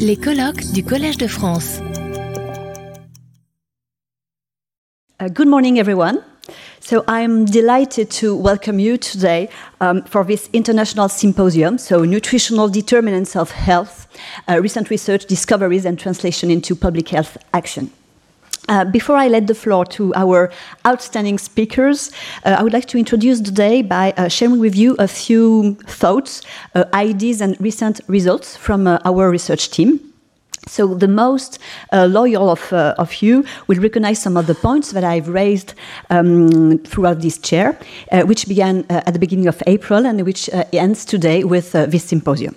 Les 0.00 0.16
colloques 0.16 0.72
du 0.72 0.82
Collège 0.82 1.18
de 1.18 1.28
France. 1.28 1.80
Uh, 5.20 5.28
good 5.28 5.46
morning, 5.46 5.78
everyone. 5.78 6.20
So 6.80 7.04
I'm 7.06 7.44
delighted 7.44 8.10
to 8.20 8.34
welcome 8.34 8.80
you 8.80 8.96
today 8.96 9.48
um, 9.80 10.02
for 10.02 10.24
this 10.24 10.50
international 10.52 11.08
symposium, 11.08 11.78
so 11.78 12.04
nutritional 12.04 12.68
determinants 12.68 13.36
of 13.36 13.52
health, 13.52 14.08
uh, 14.48 14.60
recent 14.60 14.90
research, 14.90 15.26
discoveries, 15.26 15.84
and 15.84 15.96
translation 15.96 16.50
into 16.50 16.74
public 16.74 17.08
health 17.10 17.36
action. 17.54 17.92
Uh, 18.68 18.84
before 18.84 19.16
I 19.16 19.28
let 19.28 19.46
the 19.46 19.54
floor 19.54 19.84
to 19.84 20.12
our 20.14 20.50
outstanding 20.84 21.38
speakers, 21.38 22.10
uh, 22.44 22.56
I 22.58 22.62
would 22.62 22.72
like 22.72 22.86
to 22.86 22.98
introduce 22.98 23.40
today 23.40 23.82
by 23.82 24.12
uh, 24.16 24.28
sharing 24.28 24.58
with 24.58 24.74
you 24.74 24.96
a 24.98 25.06
few 25.06 25.74
thoughts, 25.86 26.42
uh, 26.74 26.84
ideas, 26.92 27.40
and 27.40 27.56
recent 27.60 28.00
results 28.08 28.56
from 28.56 28.86
uh, 28.86 28.98
our 29.04 29.30
research 29.30 29.70
team. 29.70 30.00
So, 30.68 30.94
the 30.94 31.08
most 31.08 31.58
uh, 31.92 32.06
loyal 32.06 32.50
of, 32.50 32.72
of 32.72 33.22
you 33.22 33.44
will 33.68 33.80
recognize 33.80 34.20
some 34.20 34.36
of 34.36 34.46
the 34.46 34.54
points 34.54 34.92
that 34.92 35.04
I've 35.04 35.28
raised 35.28 35.74
um, 36.10 36.78
throughout 36.78 37.20
this 37.20 37.38
chair, 37.38 37.78
which 38.24 38.48
began 38.48 38.84
at 38.90 39.12
the 39.12 39.20
beginning 39.20 39.46
of 39.46 39.62
April 39.66 40.04
and 40.06 40.24
which 40.24 40.50
ends 40.72 41.04
today 41.04 41.44
with 41.44 41.72
this 41.72 42.04
symposium. 42.04 42.56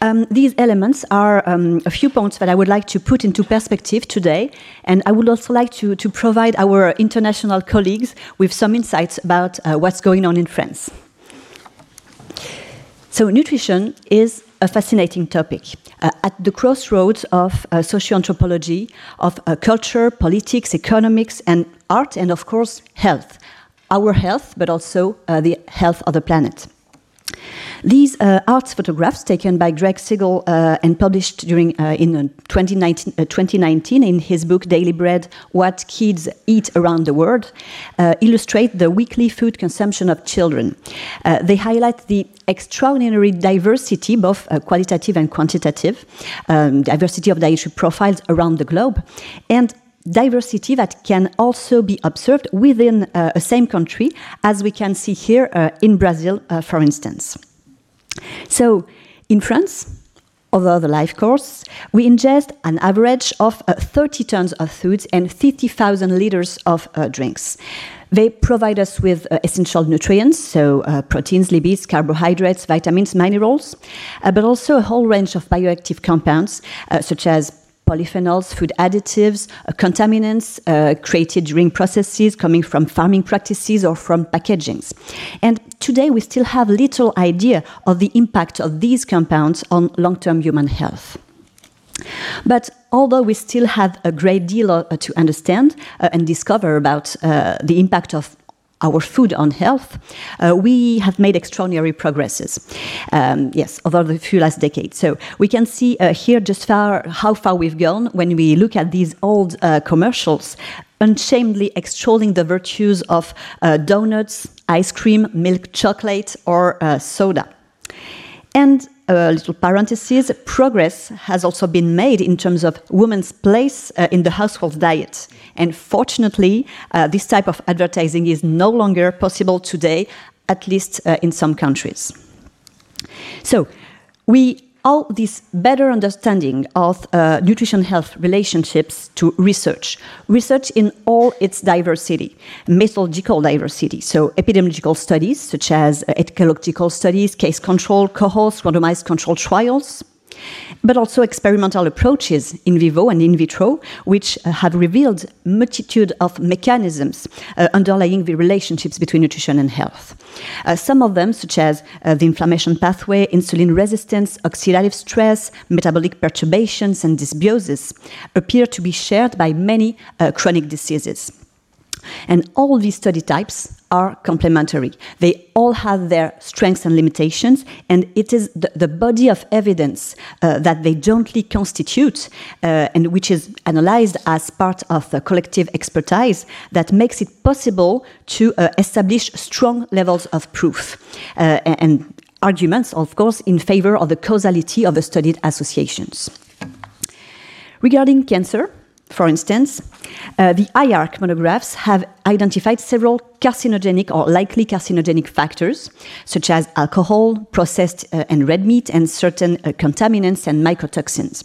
Um, 0.00 0.26
these 0.30 0.54
elements 0.58 1.04
are 1.10 1.48
um, 1.48 1.80
a 1.86 1.90
few 1.90 2.10
points 2.10 2.38
that 2.38 2.48
I 2.48 2.54
would 2.54 2.68
like 2.68 2.86
to 2.88 3.00
put 3.00 3.24
into 3.24 3.42
perspective 3.42 4.06
today, 4.06 4.50
and 4.84 5.02
I 5.06 5.12
would 5.12 5.28
also 5.28 5.52
like 5.52 5.70
to, 5.74 5.94
to 5.96 6.08
provide 6.08 6.56
our 6.56 6.92
international 6.98 7.60
colleagues 7.60 8.14
with 8.38 8.52
some 8.52 8.74
insights 8.74 9.18
about 9.22 9.58
uh, 9.64 9.76
what's 9.76 10.00
going 10.00 10.24
on 10.24 10.36
in 10.36 10.46
France. 10.46 10.90
So, 13.10 13.30
nutrition 13.30 13.94
is 14.10 14.44
a 14.60 14.68
fascinating 14.68 15.26
topic 15.26 15.62
uh, 15.64 15.87
at 16.00 16.34
the 16.42 16.52
crossroads 16.52 17.24
of 17.24 17.66
uh, 17.72 17.78
socioanthropology, 17.78 18.90
of 19.18 19.40
uh, 19.46 19.56
culture, 19.56 20.10
politics, 20.10 20.74
economics, 20.74 21.40
and 21.46 21.66
art, 21.90 22.16
and 22.16 22.30
of 22.30 22.46
course, 22.46 22.82
health. 22.94 23.38
Our 23.90 24.12
health, 24.12 24.54
but 24.56 24.68
also 24.68 25.16
uh, 25.26 25.40
the 25.40 25.58
health 25.68 26.02
of 26.06 26.12
the 26.12 26.20
planet. 26.20 26.66
These 27.84 28.20
uh, 28.20 28.40
art 28.48 28.68
photographs 28.68 29.22
taken 29.22 29.58
by 29.58 29.70
Gregg 29.70 29.96
Segal 29.96 30.42
uh, 30.46 30.78
and 30.82 30.98
published 30.98 31.46
during 31.46 31.78
uh, 31.80 31.94
in 31.98 32.28
2019, 32.48 33.14
uh, 33.18 33.24
2019, 33.24 34.02
in 34.02 34.18
his 34.18 34.44
book 34.44 34.66
Daily 34.66 34.92
Bread: 34.92 35.28
What 35.52 35.84
Kids 35.88 36.28
Eat 36.46 36.70
Around 36.74 37.04
the 37.06 37.14
World 37.14 37.52
uh, 37.98 38.14
illustrate 38.20 38.78
the 38.78 38.90
weekly 38.90 39.28
food 39.28 39.58
consumption 39.58 40.10
of 40.10 40.24
children. 40.24 40.76
Uh, 41.24 41.40
they 41.42 41.56
highlight 41.56 42.06
the 42.08 42.26
extraordinary 42.48 43.30
diversity, 43.30 44.16
both 44.16 44.48
qualitative 44.66 45.16
and 45.16 45.30
quantitative, 45.30 46.04
um, 46.48 46.82
diversity 46.82 47.30
of 47.30 47.38
dietary 47.38 47.72
profiles 47.76 48.20
around 48.28 48.58
the 48.58 48.64
globe, 48.64 49.02
and 49.48 49.74
diversity 50.10 50.74
that 50.74 51.02
can 51.04 51.30
also 51.38 51.82
be 51.82 51.98
observed 52.02 52.48
within 52.52 53.04
uh, 53.14 53.32
a 53.34 53.40
same 53.40 53.66
country, 53.66 54.10
as 54.42 54.62
we 54.62 54.70
can 54.70 54.94
see 54.94 55.12
here 55.12 55.48
uh, 55.52 55.70
in 55.82 55.96
Brazil, 55.96 56.40
uh, 56.50 56.60
for 56.60 56.80
instance. 56.80 57.36
So, 58.48 58.86
in 59.28 59.40
France, 59.40 59.98
over 60.52 60.78
the 60.78 60.88
life 60.88 61.14
course, 61.14 61.64
we 61.92 62.06
ingest 62.06 62.52
an 62.64 62.78
average 62.78 63.32
of 63.38 63.62
uh, 63.68 63.74
30 63.74 64.24
tons 64.24 64.52
of 64.54 64.70
foods 64.70 65.06
and 65.12 65.30
50,000 65.30 66.18
liters 66.18 66.56
of 66.64 66.88
uh, 66.94 67.08
drinks. 67.08 67.58
They 68.10 68.30
provide 68.30 68.78
us 68.78 69.00
with 69.00 69.26
uh, 69.30 69.38
essential 69.44 69.84
nutrients, 69.84 70.38
so 70.38 70.80
uh, 70.82 71.02
proteins, 71.02 71.50
lipids, 71.50 71.86
carbohydrates, 71.86 72.64
vitamins, 72.64 73.14
minerals, 73.14 73.76
uh, 74.22 74.32
but 74.32 74.44
also 74.44 74.78
a 74.78 74.80
whole 74.80 75.06
range 75.06 75.34
of 75.34 75.46
bioactive 75.50 76.02
compounds, 76.02 76.62
uh, 76.90 77.02
such 77.02 77.26
as 77.26 77.52
polyphenols, 77.88 78.54
food 78.54 78.72
additives, 78.78 79.48
uh, 79.66 79.72
contaminants 79.72 80.60
uh, 80.66 80.94
created 81.00 81.44
during 81.44 81.70
processes 81.70 82.36
coming 82.36 82.62
from 82.62 82.84
farming 82.86 83.22
practices 83.22 83.84
or 83.84 83.96
from 83.96 84.26
packagings. 84.26 84.92
And 85.42 85.58
today 85.80 86.10
we 86.10 86.20
still 86.20 86.44
have 86.44 86.68
little 86.68 87.12
idea 87.16 87.64
of 87.86 87.98
the 87.98 88.10
impact 88.14 88.60
of 88.60 88.80
these 88.80 89.04
compounds 89.04 89.64
on 89.70 89.90
long-term 89.96 90.42
human 90.42 90.66
health. 90.66 91.16
But 92.44 92.70
although 92.92 93.22
we 93.22 93.34
still 93.34 93.66
have 93.66 93.98
a 94.04 94.12
great 94.12 94.46
deal 94.46 94.70
uh, 94.70 94.84
to 94.84 95.12
understand 95.18 95.74
uh, 96.00 96.10
and 96.12 96.26
discover 96.26 96.76
about 96.76 97.16
uh, 97.22 97.56
the 97.62 97.80
impact 97.80 98.14
of 98.14 98.36
our 98.80 99.00
food 99.00 99.32
on 99.32 99.50
health, 99.50 99.98
uh, 100.40 100.54
we 100.54 100.98
have 101.00 101.18
made 101.18 101.36
extraordinary 101.36 101.92
progresses. 101.92 102.60
Um, 103.12 103.50
yes, 103.54 103.80
over 103.84 104.02
the 104.04 104.18
few 104.18 104.40
last 104.40 104.60
decades. 104.60 104.96
So 104.96 105.16
we 105.38 105.48
can 105.48 105.66
see 105.66 105.96
uh, 105.98 106.12
here 106.12 106.40
just 106.40 106.66
far 106.66 107.06
how 107.08 107.34
far 107.34 107.54
we've 107.54 107.78
gone 107.78 108.06
when 108.12 108.36
we 108.36 108.56
look 108.56 108.76
at 108.76 108.92
these 108.92 109.14
old 109.22 109.56
uh, 109.62 109.80
commercials, 109.80 110.56
unshamedly 111.00 111.72
extolling 111.76 112.34
the 112.34 112.44
virtues 112.44 113.02
of 113.02 113.34
uh, 113.62 113.76
donuts, 113.76 114.48
ice 114.68 114.92
cream, 114.92 115.26
milk 115.32 115.72
chocolate, 115.72 116.36
or 116.46 116.82
uh, 116.82 116.98
soda. 116.98 117.48
And 118.54 118.88
a 119.08 119.32
little 119.32 119.54
parenthesis, 119.54 120.30
progress 120.44 121.08
has 121.08 121.44
also 121.44 121.66
been 121.66 121.96
made 121.96 122.20
in 122.20 122.36
terms 122.36 122.62
of 122.64 122.80
women's 122.90 123.32
place 123.32 123.90
uh, 123.96 124.06
in 124.10 124.22
the 124.22 124.30
household 124.30 124.78
diet. 124.78 125.28
And 125.56 125.74
fortunately, 125.74 126.66
uh, 126.92 127.08
this 127.08 127.26
type 127.26 127.48
of 127.48 127.60
advertising 127.66 128.26
is 128.26 128.44
no 128.44 128.70
longer 128.70 129.10
possible 129.12 129.60
today, 129.60 130.06
at 130.48 130.68
least 130.68 131.00
uh, 131.06 131.16
in 131.22 131.32
some 131.32 131.54
countries. 131.54 132.12
So, 133.42 133.66
we 134.26 134.67
all 134.84 135.04
this 135.10 135.42
better 135.52 135.90
understanding 135.90 136.66
of 136.74 137.06
uh, 137.12 137.40
nutrition 137.42 137.82
health 137.82 138.16
relationships 138.16 139.10
to 139.16 139.34
research. 139.38 139.98
Research 140.28 140.70
in 140.72 140.92
all 141.06 141.32
its 141.40 141.60
diversity, 141.60 142.36
methodological 142.66 143.40
diversity. 143.40 144.00
So, 144.00 144.30
epidemiological 144.30 144.96
studies, 144.96 145.40
such 145.40 145.70
as 145.70 146.04
uh, 146.08 146.14
ecological 146.18 146.90
studies, 146.90 147.34
case 147.34 147.58
control, 147.58 148.08
cohorts, 148.08 148.62
randomized 148.62 149.04
control 149.04 149.36
trials, 149.36 150.04
but 150.82 150.96
also 150.96 151.22
experimental 151.22 151.86
approaches 151.86 152.58
in 152.64 152.78
vivo 152.78 153.08
and 153.08 153.22
in 153.22 153.36
vitro, 153.36 153.80
which 154.04 154.38
uh, 154.44 154.50
have 154.50 154.74
revealed 154.74 155.26
multitude 155.44 156.12
of 156.20 156.38
mechanisms 156.38 157.26
uh, 157.56 157.68
underlying 157.74 158.24
the 158.24 158.34
relationships 158.34 158.98
between 158.98 159.22
nutrition 159.22 159.58
and 159.58 159.70
health. 159.70 160.14
Uh, 160.64 160.76
some 160.76 161.02
of 161.02 161.14
them, 161.14 161.32
such 161.32 161.58
as 161.58 161.82
uh, 162.04 162.14
the 162.14 162.26
inflammation 162.26 162.76
pathway, 162.76 163.26
insulin 163.26 163.74
resistance, 163.74 164.38
oxidative 164.38 164.92
stress, 164.92 165.50
metabolic 165.68 166.20
perturbations, 166.20 167.04
and 167.04 167.18
dysbiosis, 167.18 167.92
appear 168.34 168.66
to 168.66 168.80
be 168.80 168.90
shared 168.90 169.36
by 169.36 169.52
many 169.52 169.96
uh, 170.20 170.30
chronic 170.32 170.68
diseases. 170.68 171.32
And 172.28 172.48
all 172.54 172.78
these 172.78 172.96
study 172.96 173.20
types 173.20 173.77
are 173.90 174.16
complementary. 174.16 174.92
They 175.18 175.46
all 175.54 175.72
have 175.72 176.08
their 176.08 176.34
strengths 176.40 176.84
and 176.84 176.94
limitations, 176.94 177.64
and 177.88 178.06
it 178.14 178.32
is 178.32 178.50
the, 178.54 178.70
the 178.76 178.88
body 178.88 179.28
of 179.28 179.44
evidence 179.50 180.14
uh, 180.42 180.58
that 180.60 180.82
they 180.82 180.94
jointly 180.94 181.42
constitute, 181.42 182.28
uh, 182.62 182.88
and 182.94 183.08
which 183.08 183.30
is 183.30 183.54
analyzed 183.66 184.16
as 184.26 184.50
part 184.50 184.82
of 184.90 185.10
the 185.10 185.20
collective 185.20 185.68
expertise, 185.74 186.46
that 186.72 186.92
makes 186.92 187.22
it 187.22 187.42
possible 187.42 188.04
to 188.26 188.54
uh, 188.58 188.68
establish 188.78 189.30
strong 189.32 189.86
levels 189.90 190.26
of 190.26 190.52
proof 190.52 190.96
uh, 191.36 191.60
and 191.64 192.14
arguments, 192.42 192.92
of 192.94 193.16
course, 193.16 193.40
in 193.40 193.58
favor 193.58 193.96
of 193.96 194.08
the 194.08 194.16
causality 194.16 194.84
of 194.86 194.94
the 194.94 195.02
studied 195.02 195.38
associations. 195.42 196.30
Regarding 197.80 198.24
cancer, 198.24 198.70
for 199.10 199.26
instance, 199.26 199.80
uh, 200.38 200.52
the 200.52 200.66
IARC 200.74 201.20
monographs 201.20 201.74
have 201.74 202.04
identified 202.26 202.80
several 202.80 203.20
carcinogenic 203.40 204.10
or 204.14 204.30
likely 204.30 204.64
carcinogenic 204.64 205.26
factors, 205.28 205.90
such 206.24 206.50
as 206.50 206.68
alcohol, 206.76 207.38
processed 207.52 208.04
uh, 208.12 208.24
and 208.28 208.46
red 208.48 208.64
meat, 208.64 208.90
and 208.90 209.08
certain 209.08 209.56
uh, 209.56 209.72
contaminants 209.72 210.46
and 210.46 210.64
mycotoxins. 210.64 211.44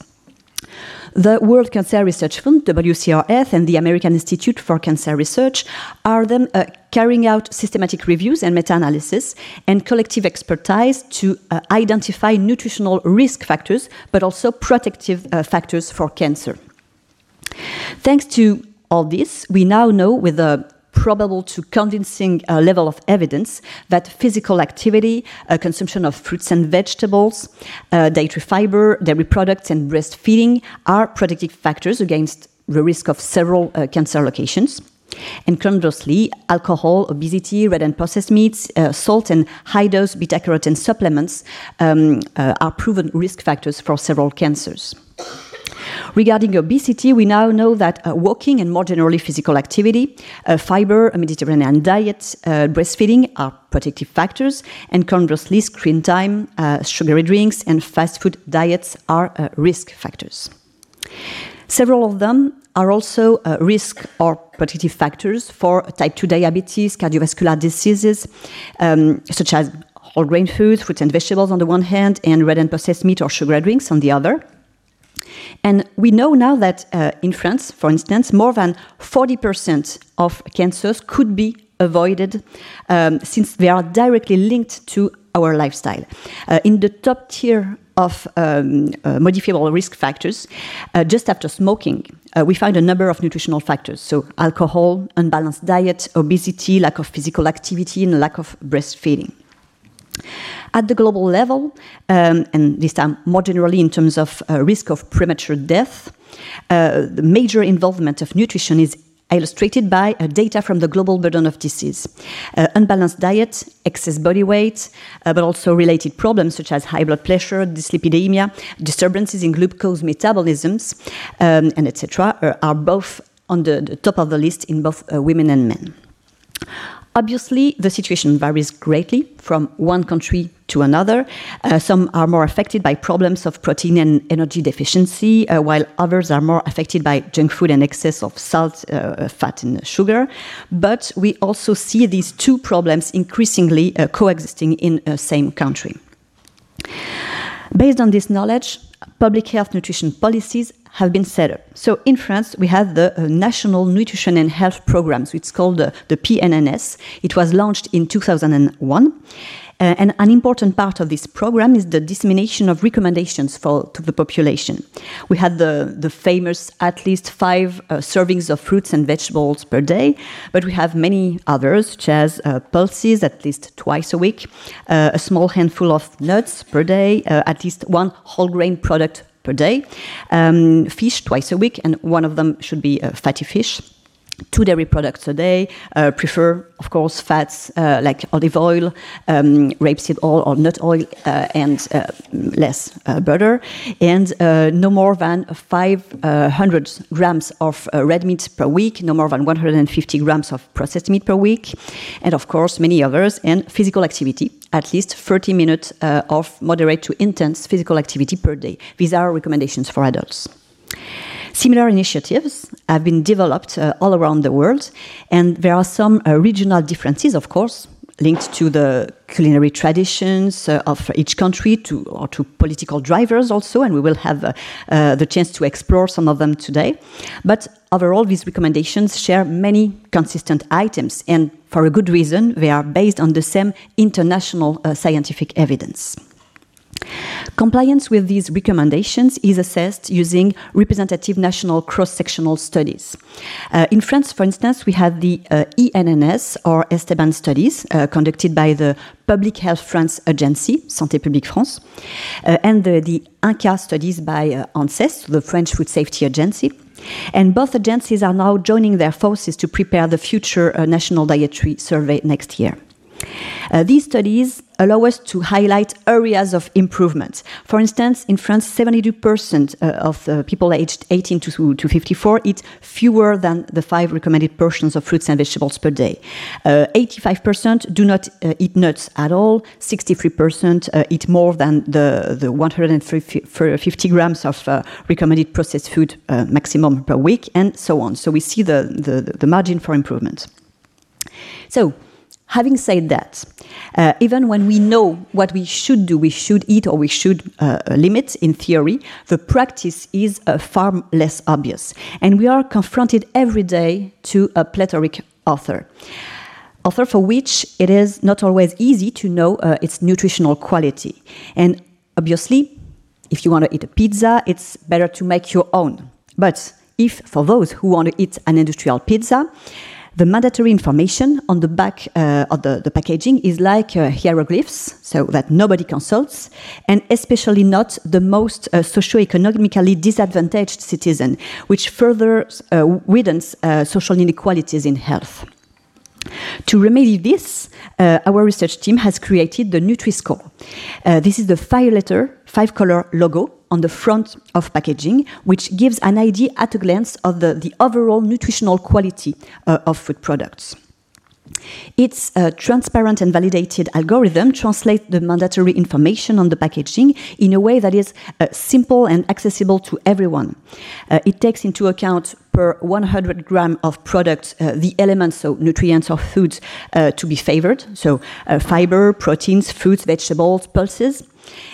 The 1.16 1.38
World 1.42 1.72
Cancer 1.72 2.04
Research 2.04 2.40
Fund, 2.40 2.66
WCRF, 2.66 3.54
and 3.54 3.68
the 3.68 3.76
American 3.76 4.14
Institute 4.14 4.60
for 4.60 4.80
Cancer 4.80 5.16
Research 5.16 5.64
are 6.06 6.26
then 6.26 6.48
uh, 6.56 6.66
carrying 6.90 7.28
out 7.28 7.54
systematic 7.54 8.08
reviews 8.08 8.42
and 8.42 8.56
meta 8.56 8.76
analysis 8.76 9.36
and 9.68 9.86
collective 9.86 10.26
expertise 10.26 11.04
to 11.04 11.38
uh, 11.52 11.60
identify 11.70 12.36
nutritional 12.36 13.00
risk 13.06 13.44
factors, 13.44 13.90
but 14.12 14.24
also 14.24 14.52
protective 14.52 15.28
uh, 15.32 15.44
factors 15.44 15.92
for 15.92 16.10
cancer. 16.10 16.58
Thanks 18.00 18.26
to 18.36 18.64
all 18.90 19.04
this, 19.04 19.46
we 19.50 19.66
now 19.66 19.90
know 19.90 20.14
with 20.14 20.40
a 20.40 20.70
probable 20.94 21.42
to 21.42 21.62
convincing 21.64 22.42
uh, 22.48 22.62
level 22.62 22.88
of 22.88 23.00
evidence 23.08 23.62
that 23.90 24.08
physical 24.08 24.62
activity, 24.62 25.26
uh, 25.50 25.58
consumption 25.58 26.06
of 26.06 26.16
fruits 26.16 26.52
and 26.52 26.68
vegetables, 26.68 27.50
uh, 27.92 28.10
dietary 28.10 28.42
fiber, 28.42 28.98
dairy 29.04 29.24
products, 29.26 29.70
and 29.72 29.92
breastfeeding 29.92 30.62
are 30.86 31.08
protective 31.08 31.52
factors 31.52 32.00
against 32.00 32.48
the 32.68 32.82
risk 32.82 33.08
of 33.10 33.20
several 33.20 33.72
uh, 33.76 33.88
cancer 33.88 34.22
locations. 34.22 34.82
And 35.46 35.60
conversely, 35.60 36.32
alcohol, 36.50 37.06
obesity, 37.10 37.68
red 37.68 37.82
and 37.82 37.96
processed 37.96 38.32
meats, 38.32 38.72
uh, 38.76 38.92
salt, 38.92 39.30
and 39.30 39.48
high 39.66 39.88
dose 39.88 40.16
beta 40.16 40.40
carotene 40.40 40.78
supplements 40.78 41.44
um, 41.80 42.22
uh, 42.36 42.54
are 42.62 42.72
proven 42.72 43.12
risk 43.14 43.42
factors 43.42 43.80
for 43.82 43.98
several 43.98 44.32
cancers. 44.32 44.96
Regarding 46.16 46.56
obesity, 46.56 47.14
we 47.14 47.26
now 47.26 47.52
know 47.52 47.76
that 47.76 48.06
uh, 48.06 48.16
walking 48.16 48.60
and 48.60 48.72
more 48.72 48.84
generally 48.84 49.18
physical 49.18 49.58
activity, 49.58 50.16
uh, 50.46 50.58
fiber, 50.58 51.10
a 51.10 51.18
Mediterranean 51.18 51.82
diet, 51.82 52.36
uh, 52.46 52.68
breastfeeding 52.68 53.32
are 53.38 53.52
protective 53.72 54.08
factors, 54.08 54.64
and 54.90 55.08
conversely, 55.08 55.62
screen 55.62 56.02
time, 56.02 56.48
uh, 56.58 56.82
sugary 56.84 57.24
drinks, 57.24 57.64
and 57.64 57.84
fast 57.84 58.22
food 58.22 58.38
diets 58.50 58.98
are 59.10 59.32
uh, 59.38 59.50
risk 59.56 59.92
factors. 59.92 60.50
Several 61.68 62.06
of 62.06 62.20
them 62.20 62.54
are 62.76 62.92
also 62.92 63.38
uh, 63.38 63.58
risk 63.60 64.06
or 64.20 64.36
protective 64.36 64.92
factors 64.92 65.50
for 65.50 65.84
type 65.98 66.16
2 66.16 66.28
diabetes, 66.28 66.98
cardiovascular 66.98 67.58
diseases, 67.60 68.28
um, 68.80 69.24
such 69.32 69.54
as 69.54 69.72
whole 69.96 70.26
grain 70.26 70.48
foods, 70.48 70.84
fruits 70.84 71.02
and 71.02 71.12
vegetables 71.12 71.52
on 71.52 71.60
the 71.60 71.66
one 71.66 71.82
hand, 71.82 72.20
and 72.24 72.46
red 72.46 72.58
and 72.58 72.70
processed 72.70 73.04
meat 73.04 73.22
or 73.22 73.30
sugar 73.30 73.60
drinks 73.60 73.92
on 73.92 74.00
the 74.00 74.12
other. 74.12 74.44
And 75.64 75.88
we 75.96 76.12
know 76.12 76.34
now 76.34 76.56
that 76.56 76.86
uh, 76.94 77.12
in 77.22 77.32
France, 77.32 77.72
for 77.72 77.90
instance, 77.90 78.34
more 78.34 78.54
than 78.54 78.76
40% 79.00 80.00
of 80.18 80.42
cancers 80.54 81.02
could 81.02 81.36
be 81.36 81.56
avoided 81.80 82.44
um, 82.90 83.20
since 83.20 83.56
they 83.56 83.70
are 83.70 83.84
directly 83.84 84.38
linked 84.38 84.86
to 84.88 85.12
our 85.36 85.56
lifestyle. 85.56 86.06
Uh, 86.48 86.60
in 86.64 86.80
the 86.80 86.90
top 86.90 87.30
tier 87.30 87.78
of 87.98 88.28
um, 88.38 88.92
uh, 89.04 89.20
modifiable 89.20 89.72
risk 89.72 89.96
factors, 89.96 90.48
uh, 90.94 91.04
just 91.04 91.30
after 91.30 91.48
smoking, 91.48 92.06
uh, 92.38 92.44
we 92.46 92.54
find 92.54 92.78
a 92.78 92.82
number 92.82 93.10
of 93.10 93.22
nutritional 93.22 93.60
factors. 93.60 94.02
So, 94.02 94.26
alcohol, 94.38 95.08
unbalanced 95.18 95.66
diet, 95.66 96.08
obesity, 96.16 96.80
lack 96.80 97.00
of 97.00 97.08
physical 97.08 97.48
activity, 97.48 98.04
and 98.04 98.20
lack 98.20 98.38
of 98.38 98.56
breastfeeding. 98.64 99.32
At 100.74 100.88
the 100.88 100.96
global 100.96 101.24
level, 101.24 101.76
um, 102.10 102.46
and 102.54 102.82
this 102.82 102.94
time 102.94 103.18
more 103.26 103.42
generally 103.42 103.80
in 103.80 103.90
terms 103.90 104.18
of 104.18 104.42
uh, 104.50 104.64
risk 104.64 104.90
of 104.90 105.10
premature 105.10 105.56
death, 105.56 106.12
uh, 106.70 107.02
the 107.10 107.22
major 107.22 107.62
involvement 107.62 108.22
of 108.22 108.36
nutrition 108.36 108.80
is 108.80 108.98
illustrated 109.32 109.90
by 109.90 110.16
uh, 110.20 110.28
data 110.28 110.62
from 110.62 110.80
the 110.80 110.88
global 110.88 111.18
burden 111.18 111.46
of 111.46 111.58
disease. 111.60 112.08
Uh, 112.58 112.68
unbalanced 112.76 113.20
diet, 113.20 113.64
excess 113.86 114.18
body 114.20 114.44
weight, 114.44 114.90
uh, 115.26 115.34
but 115.34 115.44
also 115.44 115.74
related 115.74 116.16
problems 116.18 116.56
such 116.56 116.72
as 116.72 116.86
high 116.86 117.04
blood 117.04 117.24
pressure, 117.24 117.66
dyslipidemia, 117.66 118.52
disturbances 118.84 119.44
in 119.44 119.52
glucose 119.52 120.02
metabolisms, 120.02 120.94
um, 121.40 121.72
and 121.78 121.88
etc., 121.88 122.38
uh, 122.42 122.54
are 122.62 122.76
both 122.76 123.22
on 123.50 123.64
the, 123.64 123.82
the, 123.82 123.96
top 123.96 124.18
of 124.18 124.30
the 124.30 124.38
list 124.38 124.64
in 124.66 124.82
both 124.82 125.04
women 125.12 125.50
and 125.50 125.68
men. 125.68 125.94
Obviously, 127.16 127.76
the 127.78 127.92
situation 127.92 128.40
varies 128.40 128.72
greatly 128.72 129.28
from 129.38 129.68
one 129.78 130.04
country 130.04 130.50
to 130.68 130.82
another. 130.82 131.28
Uh, 131.64 131.78
some 131.78 132.10
are 132.16 132.26
more 132.26 132.44
affected 132.44 132.82
by 132.82 132.96
problems 132.96 133.46
of 133.46 133.62
protein 133.62 133.98
and 133.98 134.26
energy 134.32 134.64
deficiency, 134.64 135.48
uh, 135.48 135.62
while 135.62 135.86
others 136.00 136.32
are 136.32 136.42
more 136.42 136.64
affected 136.66 137.04
by 137.04 137.20
junk 137.20 137.52
food 137.52 137.70
and 137.70 137.84
excess 137.84 138.24
of 138.24 138.36
salt, 138.40 138.84
uh, 138.92 139.28
fat, 139.28 139.62
and 139.62 139.86
sugar. 139.86 140.28
But 140.72 141.12
we 141.16 141.36
also 141.36 141.76
see 141.76 142.08
these 142.08 142.32
two 142.32 142.58
problems 142.58 143.12
increasingly 143.12 143.96
uh, 143.98 144.08
coexisting 144.08 144.74
in 144.74 145.00
the 145.06 145.18
same 145.18 145.52
country. 145.52 145.96
Based 147.78 148.02
on 148.02 148.10
this 148.10 148.30
knowledge, 148.30 148.80
public 149.20 149.48
health 149.50 149.74
nutrition 149.74 150.12
policies 150.12 150.74
have 150.94 151.12
been 151.12 151.26
set 151.26 151.52
up. 151.52 151.62
So 151.74 152.00
in 152.06 152.16
France, 152.16 152.56
we 152.58 152.68
have 152.68 152.94
the 152.94 153.14
uh, 153.18 153.28
National 153.28 153.86
Nutrition 153.86 154.38
and 154.38 154.52
Health 154.52 154.86
Programs. 154.86 155.34
It's 155.34 155.52
called 155.52 155.78
the 155.78 156.18
PNNS. 156.18 156.98
It 157.24 157.36
was 157.36 157.54
launched 157.54 157.88
in 157.94 158.08
2001. 158.08 159.14
Uh, 159.80 159.96
and 159.98 160.14
an 160.20 160.30
important 160.30 160.78
part 160.78 161.00
of 161.00 161.10
this 161.10 161.26
program 161.26 161.76
is 161.76 161.88
the 161.88 162.00
dissemination 162.00 162.70
of 162.70 162.84
recommendations 162.84 163.58
for 163.58 163.90
to 163.94 164.02
the 164.02 164.14
population. 164.14 164.84
We 165.30 165.38
had 165.38 165.58
the, 165.58 165.96
the 165.98 166.12
famous 166.12 166.72
at 166.80 167.06
least 167.06 167.32
five 167.32 167.82
uh, 167.90 167.98
servings 167.98 168.50
of 168.50 168.60
fruits 168.60 168.94
and 168.94 169.06
vegetables 169.08 169.66
per 169.66 169.82
day, 169.82 170.16
but 170.52 170.64
we 170.64 170.72
have 170.74 170.94
many 170.96 171.40
others, 171.48 171.90
such 171.90 172.08
as 172.08 172.40
uh, 172.46 172.60
pulses 172.60 173.24
at 173.24 173.44
least 173.44 173.76
twice 173.76 174.14
a 174.14 174.18
week, 174.18 174.46
uh, 174.88 175.10
a 175.14 175.20
small 175.20 175.50
handful 175.50 175.92
of 175.92 176.22
nuts 176.22 176.64
per 176.64 176.84
day, 176.84 177.24
uh, 177.24 177.42
at 177.48 177.64
least 177.64 177.84
one 177.90 178.10
whole 178.24 178.48
grain 178.48 178.78
product 178.78 179.24
per 179.44 179.54
day, 179.54 179.84
um, 180.32 180.86
fish 180.86 181.24
twice 181.24 181.52
a 181.52 181.58
week, 181.58 181.80
and 181.84 181.96
one 182.02 182.26
of 182.26 182.36
them 182.36 182.60
should 182.62 182.82
be 182.82 183.00
fatty 183.14 183.46
fish 183.46 183.82
two 184.52 184.66
dairy 184.66 184.86
products 184.86 185.28
a 185.28 185.34
day. 185.34 185.68
Uh, 185.96 186.12
prefer, 186.12 186.66
of 186.80 186.90
course, 186.90 187.22
fats 187.22 187.72
uh, 187.78 188.02
like 188.04 188.26
olive 188.34 188.58
oil, 188.58 188.94
um, 189.28 189.72
rapeseed 189.80 190.18
oil 190.24 190.44
or 190.46 190.56
nut 190.56 190.82
oil, 190.82 191.04
uh, 191.26 191.48
and 191.54 191.88
uh, 191.94 192.06
less 192.32 193.00
uh, 193.06 193.20
butter. 193.20 193.62
And 194.02 194.34
uh, 194.42 194.72
no 194.72 194.90
more 194.90 195.16
than 195.16 195.46
500 195.46 196.92
grams 197.14 197.52
of 197.62 197.88
red 197.94 198.24
meat 198.24 198.50
per 198.58 198.68
week, 198.68 199.04
no 199.04 199.14
more 199.14 199.30
than 199.30 199.46
150 199.46 200.20
grams 200.20 200.52
of 200.52 200.74
processed 200.74 201.10
meat 201.10 201.26
per 201.26 201.36
week, 201.36 201.74
and 202.22 202.34
of 202.34 202.48
course, 202.48 202.80
many 202.80 203.04
others. 203.04 203.40
And 203.44 203.70
physical 203.72 204.04
activity, 204.04 204.52
at 204.72 204.94
least 204.94 205.16
30 205.16 205.54
minutes 205.54 205.94
of 206.02 206.62
moderate 206.62 207.02
to 207.04 207.16
intense 207.20 207.68
physical 207.68 207.98
activity 207.98 208.36
per 208.36 208.56
day. 208.56 208.78
These 208.98 209.14
are 209.14 209.32
recommendations 209.32 209.90
for 209.90 210.04
adults. 210.04 210.48
Similar 211.54 211.88
initiatives 211.88 212.70
have 212.90 213.04
been 213.04 213.22
developed 213.22 213.78
uh, 213.78 213.94
all 214.02 214.16
around 214.16 214.42
the 214.42 214.52
world, 214.52 214.90
and 215.30 215.56
there 215.58 215.76
are 215.76 215.84
some 215.84 216.20
uh, 216.26 216.36
regional 216.40 216.82
differences, 216.82 217.36
of 217.36 217.50
course, 217.50 217.88
linked 218.20 218.52
to 218.54 218.70
the 218.70 219.14
culinary 219.28 219.70
traditions 219.70 220.68
uh, 220.68 220.82
of 220.88 221.12
each 221.16 221.38
country 221.38 221.78
to, 221.78 222.04
or 222.06 222.28
to 222.30 222.44
political 222.44 223.00
drivers 223.00 223.52
also, 223.52 223.84
and 223.84 223.94
we 223.94 224.00
will 224.00 224.16
have 224.16 224.44
uh, 224.44 224.54
uh, 224.90 225.16
the 225.16 225.28
chance 225.28 225.52
to 225.52 225.64
explore 225.64 226.08
some 226.08 226.28
of 226.28 226.40
them 226.40 226.56
today. 226.56 226.98
But 227.46 227.68
overall, 227.92 228.26
these 228.26 228.48
recommendations 228.48 229.20
share 229.20 229.46
many 229.46 229.94
consistent 230.12 230.64
items, 230.72 231.24
and 231.28 231.52
for 231.68 231.86
a 231.86 231.90
good 231.92 232.10
reason, 232.10 232.56
they 232.56 232.72
are 232.72 232.84
based 232.84 233.20
on 233.20 233.34
the 233.34 233.44
same 233.44 233.74
international 233.98 234.82
uh, 234.84 234.96
scientific 234.96 235.58
evidence. 235.58 236.16
Compliance 237.56 238.10
with 238.10 238.28
these 238.28 238.50
recommendations 238.50 239.38
is 239.40 239.58
assessed 239.58 240.10
using 240.10 240.56
representative 240.74 241.38
national 241.38 241.82
cross-sectional 241.82 242.58
studies. 242.58 243.16
Uh, 243.72 243.86
in 243.92 244.02
France, 244.02 244.34
for 244.34 244.44
instance, 244.44 244.86
we 244.86 244.94
have 244.94 245.22
the 245.22 245.40
uh, 245.52 245.66
ENNS 245.78 246.58
or 246.66 246.86
Esteban 246.90 247.32
studies 247.32 247.86
uh, 247.92 248.08
conducted 248.08 248.56
by 248.56 248.74
the 248.74 248.96
Public 249.28 249.58
Health 249.58 249.82
France 249.82 250.20
Agency, 250.26 250.80
Santé 250.88 251.22
Publique 251.22 251.46
France, 251.46 251.80
uh, 252.46 252.58
and 252.64 252.84
the, 252.84 253.00
the 253.00 253.24
INCA 253.44 253.80
studies 253.80 254.20
by 254.20 254.54
uh, 254.54 254.66
ANSES, 254.76 255.28
the 255.28 255.42
French 255.42 255.74
Food 255.74 255.90
Safety 255.90 256.26
Agency. 256.26 256.72
And 257.34 257.54
both 257.54 257.76
agencies 257.76 258.24
are 258.24 258.34
now 258.34 258.58
joining 258.58 258.98
their 258.98 259.12
forces 259.12 259.56
to 259.58 259.68
prepare 259.68 260.08
the 260.08 260.18
future 260.18 260.76
uh, 260.76 260.86
national 260.86 261.26
dietary 261.26 261.76
survey 261.76 262.22
next 262.24 262.60
year. 262.60 262.78
These 263.86 264.06
studies 264.06 264.62
allow 264.84 265.06
us 265.06 265.20
to 265.20 265.42
highlight 265.42 265.94
areas 266.08 266.54
of 266.54 266.70
improvement. 266.76 267.44
For 267.66 267.80
instance, 267.80 268.26
in 268.26 268.38
France, 268.38 268.68
72% 268.68 269.76
uh, 269.82 269.86
of 270.10 270.28
uh, 270.28 270.44
people 270.44 270.74
aged 270.74 271.06
18 271.10 271.40
to, 271.40 271.76
to 271.76 271.88
54 271.88 272.42
eat 272.44 272.62
fewer 272.82 273.38
than 273.38 273.66
the 273.72 273.82
five 273.82 274.12
recommended 274.12 274.58
portions 274.58 274.96
of 274.96 275.04
fruits 275.04 275.30
and 275.30 275.38
vegetables 275.38 275.78
per 275.78 275.90
day. 275.90 276.20
85% 276.66 277.86
uh, 277.86 277.90
do 277.94 278.06
not 278.06 278.28
eat 278.60 278.76
nuts 278.76 279.10
at 279.16 279.32
all. 279.32 279.62
63% 279.80 280.90
uh, 280.94 281.04
eat 281.10 281.28
more 281.28 281.54
than 281.54 281.84
the, 281.86 282.38
the 282.40 282.52
150 282.52 284.10
grams 284.10 284.46
of 284.46 284.68
recommended 285.08 285.54
processed 285.54 285.90
food 285.90 286.16
maximum 286.30 287.04
per 287.04 287.16
week, 287.16 287.50
and 287.56 287.78
so 287.78 288.02
on. 288.02 288.16
So 288.16 288.32
we 288.32 288.40
see 288.40 288.62
the, 288.62 288.84
the, 288.84 289.38
the 289.38 289.48
margin 289.48 289.80
for 289.80 289.94
improvement. 289.94 290.48
So, 291.70 291.94
Having 292.54 292.78
said 292.78 293.10
that, 293.10 293.44
uh, 293.98 294.14
even 294.20 294.48
when 294.48 294.68
we 294.68 294.78
know 294.78 295.16
what 295.32 295.52
we 295.54 295.66
should 295.66 296.06
do, 296.06 296.20
we 296.20 296.30
should 296.30 296.64
eat 296.68 296.86
or 296.86 296.96
we 296.96 297.08
should 297.08 297.42
uh, 297.58 297.80
limit 297.90 298.36
in 298.36 298.54
theory, 298.54 299.00
the 299.26 299.40
practice 299.40 300.08
is 300.14 300.40
uh, 300.46 300.60
far 300.60 301.04
less 301.12 301.42
obvious. 301.48 301.96
And 302.22 302.38
we 302.38 302.46
are 302.46 302.64
confronted 302.64 303.26
every 303.34 303.64
day 303.64 304.14
to 304.34 304.52
a 304.56 304.64
plethoric 304.66 305.22
author. 305.48 305.90
Author 306.86 307.06
for 307.08 307.26
which 307.26 307.66
it 307.80 307.90
is 307.90 308.22
not 308.22 308.44
always 308.44 308.76
easy 308.78 309.10
to 309.10 309.28
know 309.28 309.56
uh, 309.56 309.78
its 309.82 310.04
nutritional 310.04 310.56
quality. 310.56 311.24
And 311.56 311.82
obviously, 312.18 312.80
if 313.32 313.46
you 313.46 313.50
want 313.50 313.66
to 313.66 313.74
eat 313.74 313.84
a 313.84 313.88
pizza, 313.88 314.44
it's 314.46 314.78
better 314.78 315.08
to 315.08 315.24
make 315.24 315.56
your 315.56 315.68
own. 315.74 316.08
But 316.38 316.72
if 317.00 317.22
for 317.22 317.44
those 317.44 317.72
who 317.72 317.88
want 317.88 318.10
to 318.10 318.14
eat 318.22 318.38
an 318.46 318.60
industrial 318.60 319.00
pizza, 319.00 319.50
The 320.16 320.28
mandatory 320.28 320.70
information 320.70 321.42
on 321.50 321.60
the 321.60 321.68
back 321.68 322.08
uh, 322.16 322.46
of 322.52 322.62
the, 322.62 322.82
the, 322.84 322.92
packaging 322.92 323.40
is 323.40 323.60
like 323.60 323.98
uh, 323.98 324.12
hieroglyphs, 324.12 325.00
so 325.02 325.24
that 325.26 325.50
nobody 325.50 325.84
consults, 325.84 326.52
and 326.88 327.02
especially 327.10 327.64
not 327.64 327.98
the 328.06 328.22
most 328.22 328.70
uh, 328.74 328.84
socio-economically 328.84 329.96
disadvantaged 329.96 330.82
citizen, 330.82 331.36
which 331.66 331.90
further 331.90 332.48
uh, 332.72 332.86
widens 333.08 333.56
uh, 333.64 333.84
social 333.84 334.20
inequalities 334.20 334.86
in 334.86 334.98
health. 334.98 335.46
To 336.68 336.80
remedy 336.80 337.18
this, 337.18 337.70
uh, 337.98 338.20
our 338.28 338.44
research 338.44 338.80
team 338.82 338.98
has 338.98 339.18
created 339.18 339.72
the 339.72 339.80
Nutri-Score. 339.80 340.52
Uh, 341.06 341.20
this 341.22 341.40
is 341.40 341.48
the 341.48 341.58
five-letter, 341.58 342.38
five-color 342.46 343.08
logo 343.14 343.52
on 343.74 343.82
the 343.82 343.90
front 343.90 344.36
of 344.54 344.72
packaging, 344.72 345.26
which 345.44 345.76
gives 345.76 345.98
an 346.00 346.18
idea 346.20 346.50
at 346.58 346.76
a 346.76 346.78
glance 346.78 347.16
of 347.24 347.40
the, 347.40 347.56
the 347.56 347.74
overall 347.80 348.22
nutritional 348.22 348.78
quality 348.78 349.36
uh, 349.66 349.80
of 349.88 349.98
food 349.98 350.22
products. 350.22 350.76
Its 351.98 352.32
uh, 352.36 352.52
transparent 352.52 353.22
and 353.22 353.34
validated 353.34 353.90
algorithm 353.94 354.52
translates 354.52 355.06
the 355.10 355.22
mandatory 355.22 355.72
information 355.72 356.40
on 356.40 356.50
the 356.50 356.56
packaging 356.56 357.16
in 357.38 357.54
a 357.54 357.60
way 357.60 357.80
that 357.80 357.94
is 357.94 358.14
uh, 358.40 358.48
simple 358.52 359.06
and 359.06 359.30
accessible 359.30 359.80
to 359.80 359.98
everyone. 360.06 360.56
Uh, 361.10 361.20
it 361.26 361.42
takes 361.42 361.66
into 361.66 361.88
account 361.88 362.36
per 362.52 362.78
100 362.82 363.46
gram 363.46 363.80
of 363.84 364.04
product 364.04 364.56
uh, 364.60 364.74
the 364.76 364.94
elements, 365.00 365.38
so 365.38 365.56
nutrients 365.60 366.10
or 366.10 366.18
foods, 366.18 366.62
uh, 366.94 367.12
to 367.12 367.26
be 367.26 367.36
favored, 367.36 367.86
so 367.98 368.22
uh, 368.48 368.60
fiber, 368.60 369.14
proteins, 369.14 369.72
fruits, 369.72 370.06
vegetables, 370.06 370.68
pulses. 370.68 371.24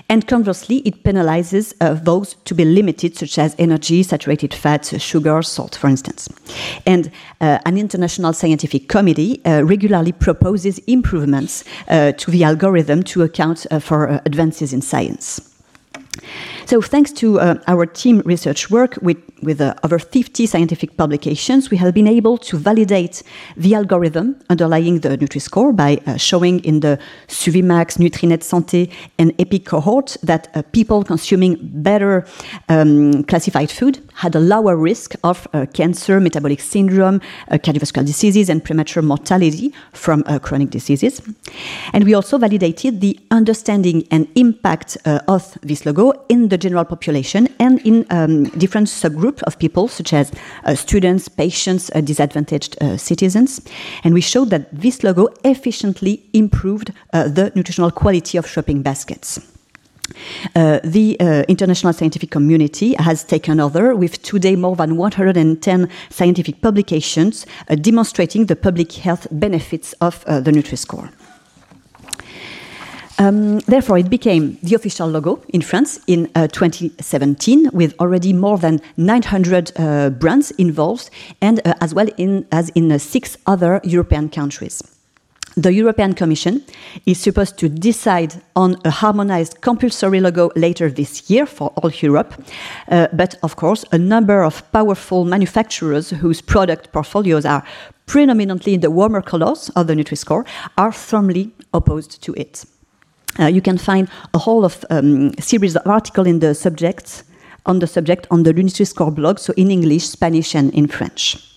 And 0.07 0.27
conversely, 0.27 0.77
it 0.77 1.03
penalizes 1.03 1.73
uh, 1.81 1.93
those 1.93 2.35
to 2.45 2.55
be 2.55 2.65
limited, 2.65 3.15
such 3.15 3.37
as 3.37 3.55
energy, 3.59 4.03
saturated 4.03 4.53
fats, 4.53 4.99
sugar, 5.01 5.41
salt, 5.41 5.75
for 5.75 5.87
instance. 5.87 6.29
And 6.85 7.11
uh, 7.41 7.59
an 7.65 7.77
international 7.77 8.33
scientific 8.33 8.87
committee 8.87 9.43
uh, 9.45 9.61
regularly 9.63 10.11
proposes 10.11 10.79
improvements 10.79 11.63
uh, 11.87 12.13
to 12.13 12.31
the 12.31 12.43
algorithm 12.43 13.03
to 13.03 13.23
account 13.23 13.67
uh, 13.69 13.79
for 13.79 14.09
uh, 14.09 14.21
advances 14.25 14.73
in 14.73 14.81
science. 14.81 15.41
So, 16.69 16.81
thanks 16.81 17.11
to 17.13 17.39
uh, 17.39 17.55
our 17.65 17.87
team 17.87 18.21
research 18.25 18.69
work 18.69 18.99
with, 19.01 19.17
with 19.41 19.59
uh, 19.59 19.73
over 19.83 19.97
50 19.97 20.45
scientific 20.45 20.97
publications, 20.97 21.71
we 21.71 21.77
have 21.77 21.95
been 21.95 22.07
able 22.07 22.37
to 22.37 22.57
validate 22.57 23.23
the 23.57 23.73
algorithm 23.73 24.39
underlying 24.51 24.99
the 24.99 25.17
Nutri-Score 25.17 25.73
by 25.73 25.99
uh, 26.05 26.17
showing 26.17 26.59
in 26.59 26.81
the 26.81 26.99
Suvimax, 27.27 27.97
Nutrinet 27.97 28.43
Santé, 28.43 28.93
and 29.17 29.33
EPIC 29.39 29.65
cohort 29.65 30.15
that 30.21 30.49
uh, 30.53 30.61
people 30.71 31.03
consuming 31.03 31.57
better 31.59 32.27
um, 32.67 33.23
classified 33.23 33.71
food 33.71 33.97
had 34.13 34.35
a 34.35 34.39
lower 34.39 34.75
risk 34.75 35.15
of 35.23 35.47
uh, 35.53 35.65
cancer, 35.73 36.19
metabolic 36.19 36.59
syndrome, 36.59 37.19
uh, 37.47 37.57
cardiovascular 37.57 38.05
diseases, 38.05 38.47
and 38.47 38.63
premature 38.63 39.01
mortality 39.01 39.73
from 39.93 40.21
chronic 40.43 40.69
diseases. 40.69 41.19
And 41.93 42.03
we 42.03 42.13
also 42.13 42.37
validated 42.37 43.01
the 43.01 43.19
understanding 43.31 44.07
and 44.11 44.27
impact 44.35 44.97
of 45.05 45.57
this 45.63 45.85
logo 45.87 46.13
in 46.29 46.49
the 46.49 46.58
general 46.59 46.85
population 46.85 47.47
and 47.59 47.79
in 47.85 48.05
um, 48.09 48.43
different 48.57 48.87
subgroups 48.87 49.41
of 49.43 49.57
people, 49.59 49.87
such 49.87 50.13
as 50.13 50.31
uh, 50.63 50.75
students, 50.75 51.27
patients, 51.27 51.89
uh, 51.95 52.01
disadvantaged 52.01 52.81
uh, 52.81 52.97
citizens. 52.97 53.61
And 54.03 54.13
we 54.13 54.21
showed 54.21 54.49
that 54.51 54.67
this 54.71 55.03
logo 55.03 55.29
efficiently 55.43 56.23
improved 56.33 56.93
uh, 57.13 57.27
the 57.27 57.51
nutritional 57.55 57.91
quality 57.91 58.37
of 58.37 58.47
shopping 58.47 58.81
baskets. 58.81 59.39
Uh, 60.55 60.79
the 60.83 61.17
uh, 61.19 61.43
international 61.47 61.93
scientific 61.93 62.31
community 62.31 62.95
has 62.95 63.23
taken 63.23 63.59
over 63.59 63.95
with 63.95 64.21
today 64.23 64.55
more 64.55 64.75
than 64.75 64.97
110 64.97 65.89
scientific 66.09 66.61
publications 66.61 67.45
uh, 67.69 67.75
demonstrating 67.75 68.47
the 68.47 68.55
public 68.55 68.91
health 68.93 69.27
benefits 69.31 69.93
of 70.01 70.25
the 70.25 70.51
Nutri-Score. 70.51 71.11
Um, 73.19 73.59
therefore, 73.59 73.97
it 73.97 74.09
became 74.09 74.57
the 74.63 74.75
official 74.75 75.09
logo 75.09 75.41
in 75.49 75.61
France 75.61 75.99
in 76.07 76.29
uh, 76.35 76.47
2017, 76.47 77.69
with 77.73 77.93
already 77.99 78.31
more 78.31 78.57
than 78.57 78.79
900 78.95 79.71
uh, 79.75 80.09
brands 80.09 80.51
involved, 80.51 81.09
and 81.41 81.59
uh, 81.67 81.73
as 81.81 81.93
well 81.93 82.07
in, 82.17 82.47
as 82.53 82.69
in 82.69 82.89
uh, 82.91 82.97
six 82.97 83.37
other 83.45 83.81
European 83.83 84.29
countries. 84.29 84.81
The 85.57 85.73
European 85.73 86.13
Commission 86.13 86.63
is 87.05 87.19
supposed 87.19 87.57
to 87.57 87.67
decide 87.67 88.41
on 88.55 88.77
a 88.85 88.89
harmonized 88.89 89.59
compulsory 89.59 90.21
logo 90.21 90.51
later 90.55 90.89
this 90.89 91.29
year 91.29 91.45
for 91.45 91.73
all 91.75 91.91
Europe. 91.91 92.33
Uh, 92.87 93.07
but 93.11 93.35
of 93.43 93.57
course, 93.57 93.83
a 93.91 93.97
number 93.97 94.43
of 94.43 94.63
powerful 94.71 95.25
manufacturers 95.25 96.11
whose 96.11 96.41
product 96.41 96.93
portfolios 96.93 97.45
are 97.45 97.63
predominantly 98.05 98.75
in 98.75 98.79
the 98.79 98.91
warmer 98.91 99.21
colors 99.21 99.69
of 99.75 99.87
the 99.87 99.95
Nutri-Score 99.95 100.45
are 100.77 100.93
firmly 100.93 101.51
opposed 101.73 102.23
to 102.23 102.33
it. 102.35 102.63
Uh, 103.37 103.45
you 103.45 103.61
can 103.61 103.77
find 103.77 104.09
a 104.33 104.37
whole 104.37 104.65
of 104.65 104.85
um, 104.89 105.33
series 105.39 105.75
of 105.75 105.85
articles 105.85 106.27
in 106.27 106.39
the 106.39 106.55
subject 106.55 107.23
on 107.65 107.79
the 107.79 107.87
subject 107.87 108.25
on 108.31 108.43
the 108.43 108.53
Nutri-Score 108.53 109.11
blog, 109.11 109.37
so 109.37 109.53
in 109.55 109.69
English, 109.69 110.07
Spanish, 110.07 110.55
and 110.55 110.73
in 110.73 110.87
French. 110.87 111.48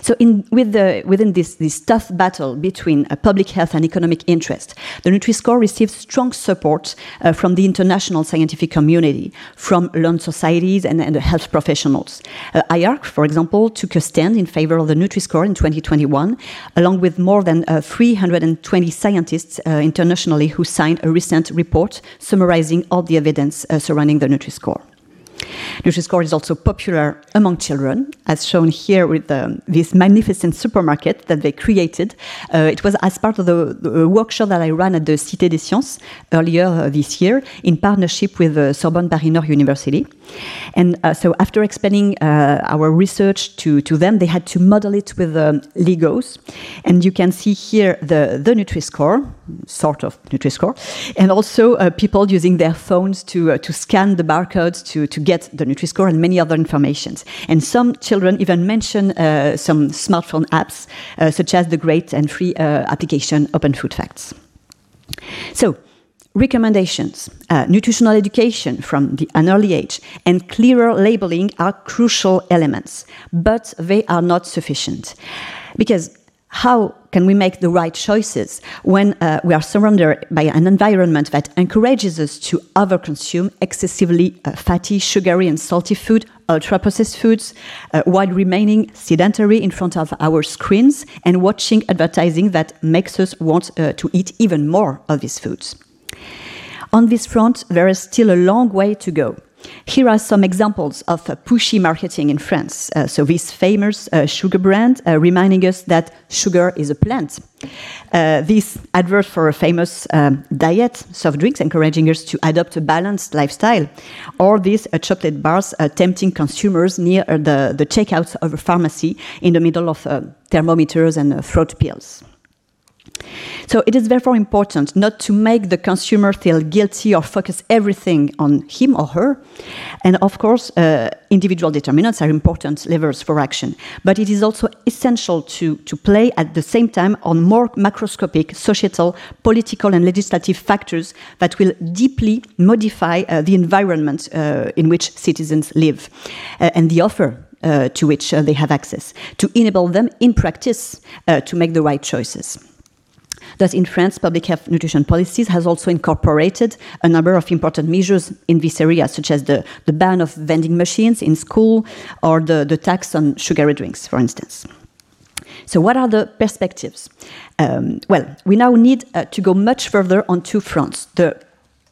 So, 0.00 0.14
in, 0.18 0.44
with 0.50 0.72
the, 0.72 1.02
within 1.06 1.32
this, 1.32 1.56
this 1.56 1.80
tough 1.80 2.14
battle 2.16 2.56
between 2.56 3.06
uh, 3.10 3.16
public 3.16 3.50
health 3.50 3.74
and 3.74 3.84
economic 3.84 4.22
interest, 4.26 4.74
the 5.02 5.10
Nutri-Score 5.10 5.58
receives 5.58 5.94
strong 5.94 6.32
support 6.32 6.94
uh, 7.20 7.32
from 7.32 7.54
the 7.54 7.64
international 7.64 8.24
scientific 8.24 8.70
community, 8.70 9.32
from 9.56 9.90
learned 9.94 10.22
societies 10.22 10.84
and, 10.84 11.00
and 11.00 11.16
health 11.16 11.50
professionals. 11.50 12.22
Uh, 12.54 12.62
IARC, 12.70 13.04
for 13.04 13.24
example, 13.24 13.68
took 13.70 13.94
a 13.96 14.00
stand 14.00 14.36
in 14.36 14.46
favor 14.46 14.76
of 14.76 14.88
the 14.88 14.94
Nutri-Score 14.94 15.44
in 15.44 15.54
2021, 15.54 16.36
along 16.76 17.00
with 17.00 17.18
more 17.18 17.42
than 17.42 17.64
uh, 17.68 17.80
320 17.80 18.90
scientists 18.90 19.60
uh, 19.66 19.70
internationally 19.70 20.48
who 20.48 20.64
signed 20.64 21.00
a 21.02 21.10
recent 21.10 21.50
report 21.50 22.00
summarizing 22.18 22.84
all 22.90 23.02
the 23.02 23.16
evidence 23.16 23.66
uh, 23.70 23.78
surrounding 23.78 24.18
the 24.18 24.26
Nutri-Score. 24.26 24.82
Nutri-Score 25.84 26.22
is 26.22 26.32
also 26.32 26.54
popular 26.54 27.20
among 27.34 27.56
children, 27.56 28.10
as 28.26 28.46
shown 28.46 28.68
here 28.68 29.06
with 29.06 29.30
um, 29.30 29.60
this 29.66 29.94
magnificent 29.94 30.54
supermarket 30.54 31.26
that 31.26 31.42
they 31.42 31.52
created. 31.52 32.14
Uh, 32.54 32.70
it 32.70 32.84
was 32.84 32.94
as 33.02 33.18
part 33.18 33.38
of 33.38 33.46
the, 33.46 33.76
the, 33.80 34.08
workshop 34.08 34.48
that 34.50 34.60
I 34.60 34.70
ran 34.70 34.94
at 34.94 35.06
the 35.06 35.12
Cité 35.12 35.48
des 35.48 35.58
Sciences 35.58 35.98
earlier 36.32 36.66
uh, 36.66 36.88
this 36.88 37.20
year 37.20 37.42
in 37.62 37.76
partnership 37.76 38.38
with 38.38 38.56
uh, 38.56 38.72
Sorbonne 38.72 39.08
Paris 39.08 39.30
Nord 39.30 39.48
University. 39.48 40.06
And 40.74 40.98
uh, 41.02 41.14
so 41.14 41.34
after 41.40 41.62
explaining 41.62 42.16
uh, 42.20 42.60
our 42.64 42.90
research 42.90 43.56
to, 43.56 43.80
to 43.82 43.96
them, 43.96 44.18
they 44.18 44.26
had 44.26 44.46
to 44.46 44.60
model 44.60 44.94
it 44.94 45.14
with 45.16 45.36
um, 45.36 45.60
Legos. 45.76 46.38
And 46.84 47.04
you 47.04 47.12
can 47.12 47.32
see 47.32 47.54
here 47.54 47.98
the, 48.02 48.40
the 48.42 48.54
Nutri-Score, 48.54 49.26
sort 49.66 50.04
of 50.04 50.22
Nutri-Score, 50.24 50.74
and 51.16 51.30
also 51.30 51.74
uh, 51.74 51.90
people 51.90 52.30
using 52.30 52.58
their 52.58 52.74
phones 52.74 53.22
to, 53.24 53.58
to 53.58 53.72
scan 53.72 54.16
the 54.16 54.24
barcodes 54.24 54.84
to, 54.86 55.06
to 55.06 55.20
get 55.24 55.48
the 55.52 55.64
Nutri-Score 55.64 56.08
and 56.08 56.20
many 56.20 56.38
other 56.40 56.54
informations. 56.54 57.24
And 57.48 57.62
some 57.62 57.94
children 57.96 58.40
even 58.40 58.66
mention 58.66 59.12
uh, 59.12 59.56
some 59.56 59.88
smartphone 59.88 60.44
apps, 60.46 60.86
uh, 61.18 61.30
such 61.30 61.54
as 61.54 61.68
the 61.68 61.76
great 61.76 62.12
and 62.12 62.30
free 62.30 62.54
uh, 62.54 62.84
application 62.90 63.48
Open 63.54 63.74
Food 63.74 63.94
Facts. 63.94 64.34
So, 65.52 65.76
recommendations, 66.34 67.28
uh, 67.50 67.66
nutritional 67.68 68.14
education 68.14 68.80
from 68.80 69.16
the, 69.16 69.28
an 69.34 69.48
early 69.48 69.74
age, 69.74 70.00
and 70.24 70.48
clearer 70.48 70.94
labeling 70.94 71.50
are 71.58 71.72
crucial 71.72 72.42
elements, 72.50 73.04
but 73.32 73.74
they 73.78 74.04
are 74.06 74.22
not 74.22 74.46
sufficient. 74.46 75.14
Because 75.76 76.16
how 76.52 76.94
can 77.12 77.24
we 77.24 77.32
make 77.32 77.60
the 77.60 77.68
right 77.70 77.94
choices 77.94 78.60
when 78.84 79.14
uh, 79.14 79.40
we 79.42 79.54
are 79.54 79.62
surrounded 79.62 80.26
by 80.30 80.42
an 80.42 80.66
environment 80.66 81.30
that 81.30 81.48
encourages 81.56 82.20
us 82.20 82.38
to 82.38 82.58
overconsume 82.76 83.50
excessively 83.62 84.38
uh, 84.44 84.52
fatty, 84.52 84.98
sugary, 84.98 85.48
and 85.48 85.58
salty 85.58 85.94
food, 85.94 86.26
ultra 86.50 86.78
processed 86.78 87.16
foods, 87.16 87.54
uh, 87.94 88.02
while 88.04 88.28
remaining 88.28 88.92
sedentary 88.92 89.62
in 89.62 89.70
front 89.70 89.96
of 89.96 90.12
our 90.20 90.42
screens 90.42 91.06
and 91.24 91.40
watching 91.40 91.82
advertising 91.88 92.50
that 92.50 92.80
makes 92.82 93.18
us 93.18 93.38
want 93.40 93.70
uh, 93.80 93.94
to 93.94 94.10
eat 94.12 94.32
even 94.38 94.68
more 94.68 95.00
of 95.08 95.20
these 95.20 95.38
foods? 95.38 95.74
On 96.92 97.06
this 97.06 97.24
front, 97.24 97.64
there 97.70 97.88
is 97.88 97.98
still 97.98 98.30
a 98.30 98.36
long 98.36 98.68
way 98.68 98.92
to 98.94 99.10
go. 99.10 99.36
Here 99.86 100.08
are 100.08 100.18
some 100.18 100.44
examples 100.44 101.02
of 101.02 101.28
uh, 101.28 101.36
pushy 101.44 101.80
marketing 101.80 102.30
in 102.30 102.38
France. 102.38 102.90
Uh, 102.94 103.06
so, 103.06 103.24
this 103.24 103.50
famous 103.50 104.08
uh, 104.12 104.26
sugar 104.26 104.58
brand 104.58 105.00
uh, 105.06 105.18
reminding 105.18 105.64
us 105.64 105.82
that 105.82 106.12
sugar 106.28 106.72
is 106.76 106.90
a 106.90 106.94
plant. 106.94 107.40
Uh, 108.12 108.40
this 108.42 108.78
advert 108.94 109.26
for 109.26 109.48
a 109.48 109.52
famous 109.52 110.06
um, 110.12 110.44
diet, 110.56 110.96
soft 111.12 111.38
drinks, 111.38 111.60
encouraging 111.60 112.08
us 112.10 112.24
to 112.24 112.38
adopt 112.42 112.76
a 112.76 112.80
balanced 112.80 113.34
lifestyle. 113.34 113.88
Or 114.38 114.58
these 114.58 114.86
uh, 114.92 114.98
chocolate 114.98 115.42
bars 115.42 115.74
tempting 115.94 116.32
consumers 116.32 116.98
near 116.98 117.24
the, 117.24 117.74
the 117.76 117.86
checkouts 117.86 118.36
of 118.42 118.54
a 118.54 118.56
pharmacy 118.56 119.16
in 119.40 119.52
the 119.52 119.60
middle 119.60 119.88
of 119.88 120.06
thermometers 120.50 121.16
and 121.16 121.44
throat 121.44 121.78
pills. 121.78 122.24
So 123.66 123.82
it 123.86 123.94
is 123.94 124.08
therefore 124.08 124.36
important 124.36 124.94
not 124.96 125.18
to 125.20 125.32
make 125.32 125.68
the 125.68 125.78
consumer 125.78 126.32
feel 126.32 126.60
guilty 126.60 127.14
or 127.14 127.22
focus 127.22 127.62
everything 127.70 128.34
on 128.38 128.64
him 128.68 128.96
or 128.96 129.06
her. 129.08 129.40
And 130.04 130.16
of 130.16 130.38
course, 130.38 130.70
uh, 130.76 131.10
individual 131.30 131.70
determinants 131.70 132.20
are 132.20 132.28
important 132.28 132.86
levers 132.86 133.22
for 133.22 133.40
action. 133.40 133.74
But 134.04 134.18
it 134.18 134.28
is 134.28 134.42
also 134.42 134.68
essential 134.86 135.42
to, 135.42 135.76
to 135.76 135.96
play 135.96 136.30
at 136.36 136.54
the 136.54 136.62
same 136.62 136.88
time 136.88 137.16
on 137.22 137.42
more 137.42 137.68
macroscopic 137.70 138.54
societal, 138.54 139.16
political, 139.42 139.94
and 139.94 140.04
legislative 140.04 140.56
factors 140.56 141.14
that 141.38 141.58
will 141.58 141.72
deeply 141.92 142.42
modify 142.58 143.22
uh, 143.28 143.42
the 143.42 143.54
environment 143.54 144.28
uh, 144.34 144.70
in 144.76 144.88
which 144.88 145.10
citizens 145.16 145.72
live 145.74 146.10
uh, 146.60 146.70
and 146.74 146.90
the 146.90 147.00
offer 147.00 147.44
uh, 147.62 147.88
to 147.90 148.06
which 148.06 148.34
uh, 148.34 148.42
they 148.42 148.52
have 148.52 148.70
access, 148.70 149.14
to 149.38 149.50
enable 149.54 149.88
them 149.88 150.08
in 150.20 150.34
practice 150.34 151.00
to 151.46 151.56
make 151.56 151.74
the 151.74 151.82
right 151.82 152.02
choices. 152.02 152.58
Thus, 153.58 153.74
in 153.74 153.84
France, 153.84 154.18
public 154.18 154.46
health 154.46 154.68
nutrition 154.68 155.04
policies 155.04 155.48
has 155.48 155.66
also 155.66 155.90
incorporated 155.90 156.76
a 157.02 157.08
number 157.08 157.34
of 157.34 157.50
important 157.50 157.88
measures 157.88 158.32
in 158.48 158.60
this 158.60 158.80
area, 158.80 159.08
such 159.08 159.30
as 159.30 159.44
the, 159.44 159.64
the 159.86 159.92
ban 159.92 160.20
of 160.20 160.34
vending 160.34 160.76
machines 160.76 161.22
in 161.22 161.36
school 161.36 161.86
or 162.22 162.40
the, 162.40 162.64
the 162.64 162.76
tax 162.76 163.14
on 163.14 163.36
sugary 163.36 163.74
drinks, 163.74 164.06
for 164.06 164.18
instance. 164.18 164.66
So, 165.66 165.80
what 165.80 165.96
are 165.96 166.08
the 166.08 166.26
perspectives? 166.38 167.08
Um, 167.58 168.00
well, 168.08 168.36
we 168.44 168.56
now 168.56 168.74
need 168.74 169.04
uh, 169.14 169.24
to 169.26 169.40
go 169.40 169.54
much 169.54 169.88
further 169.88 170.24
on 170.28 170.42
two 170.42 170.60
fronts 170.60 171.06
the 171.14 171.40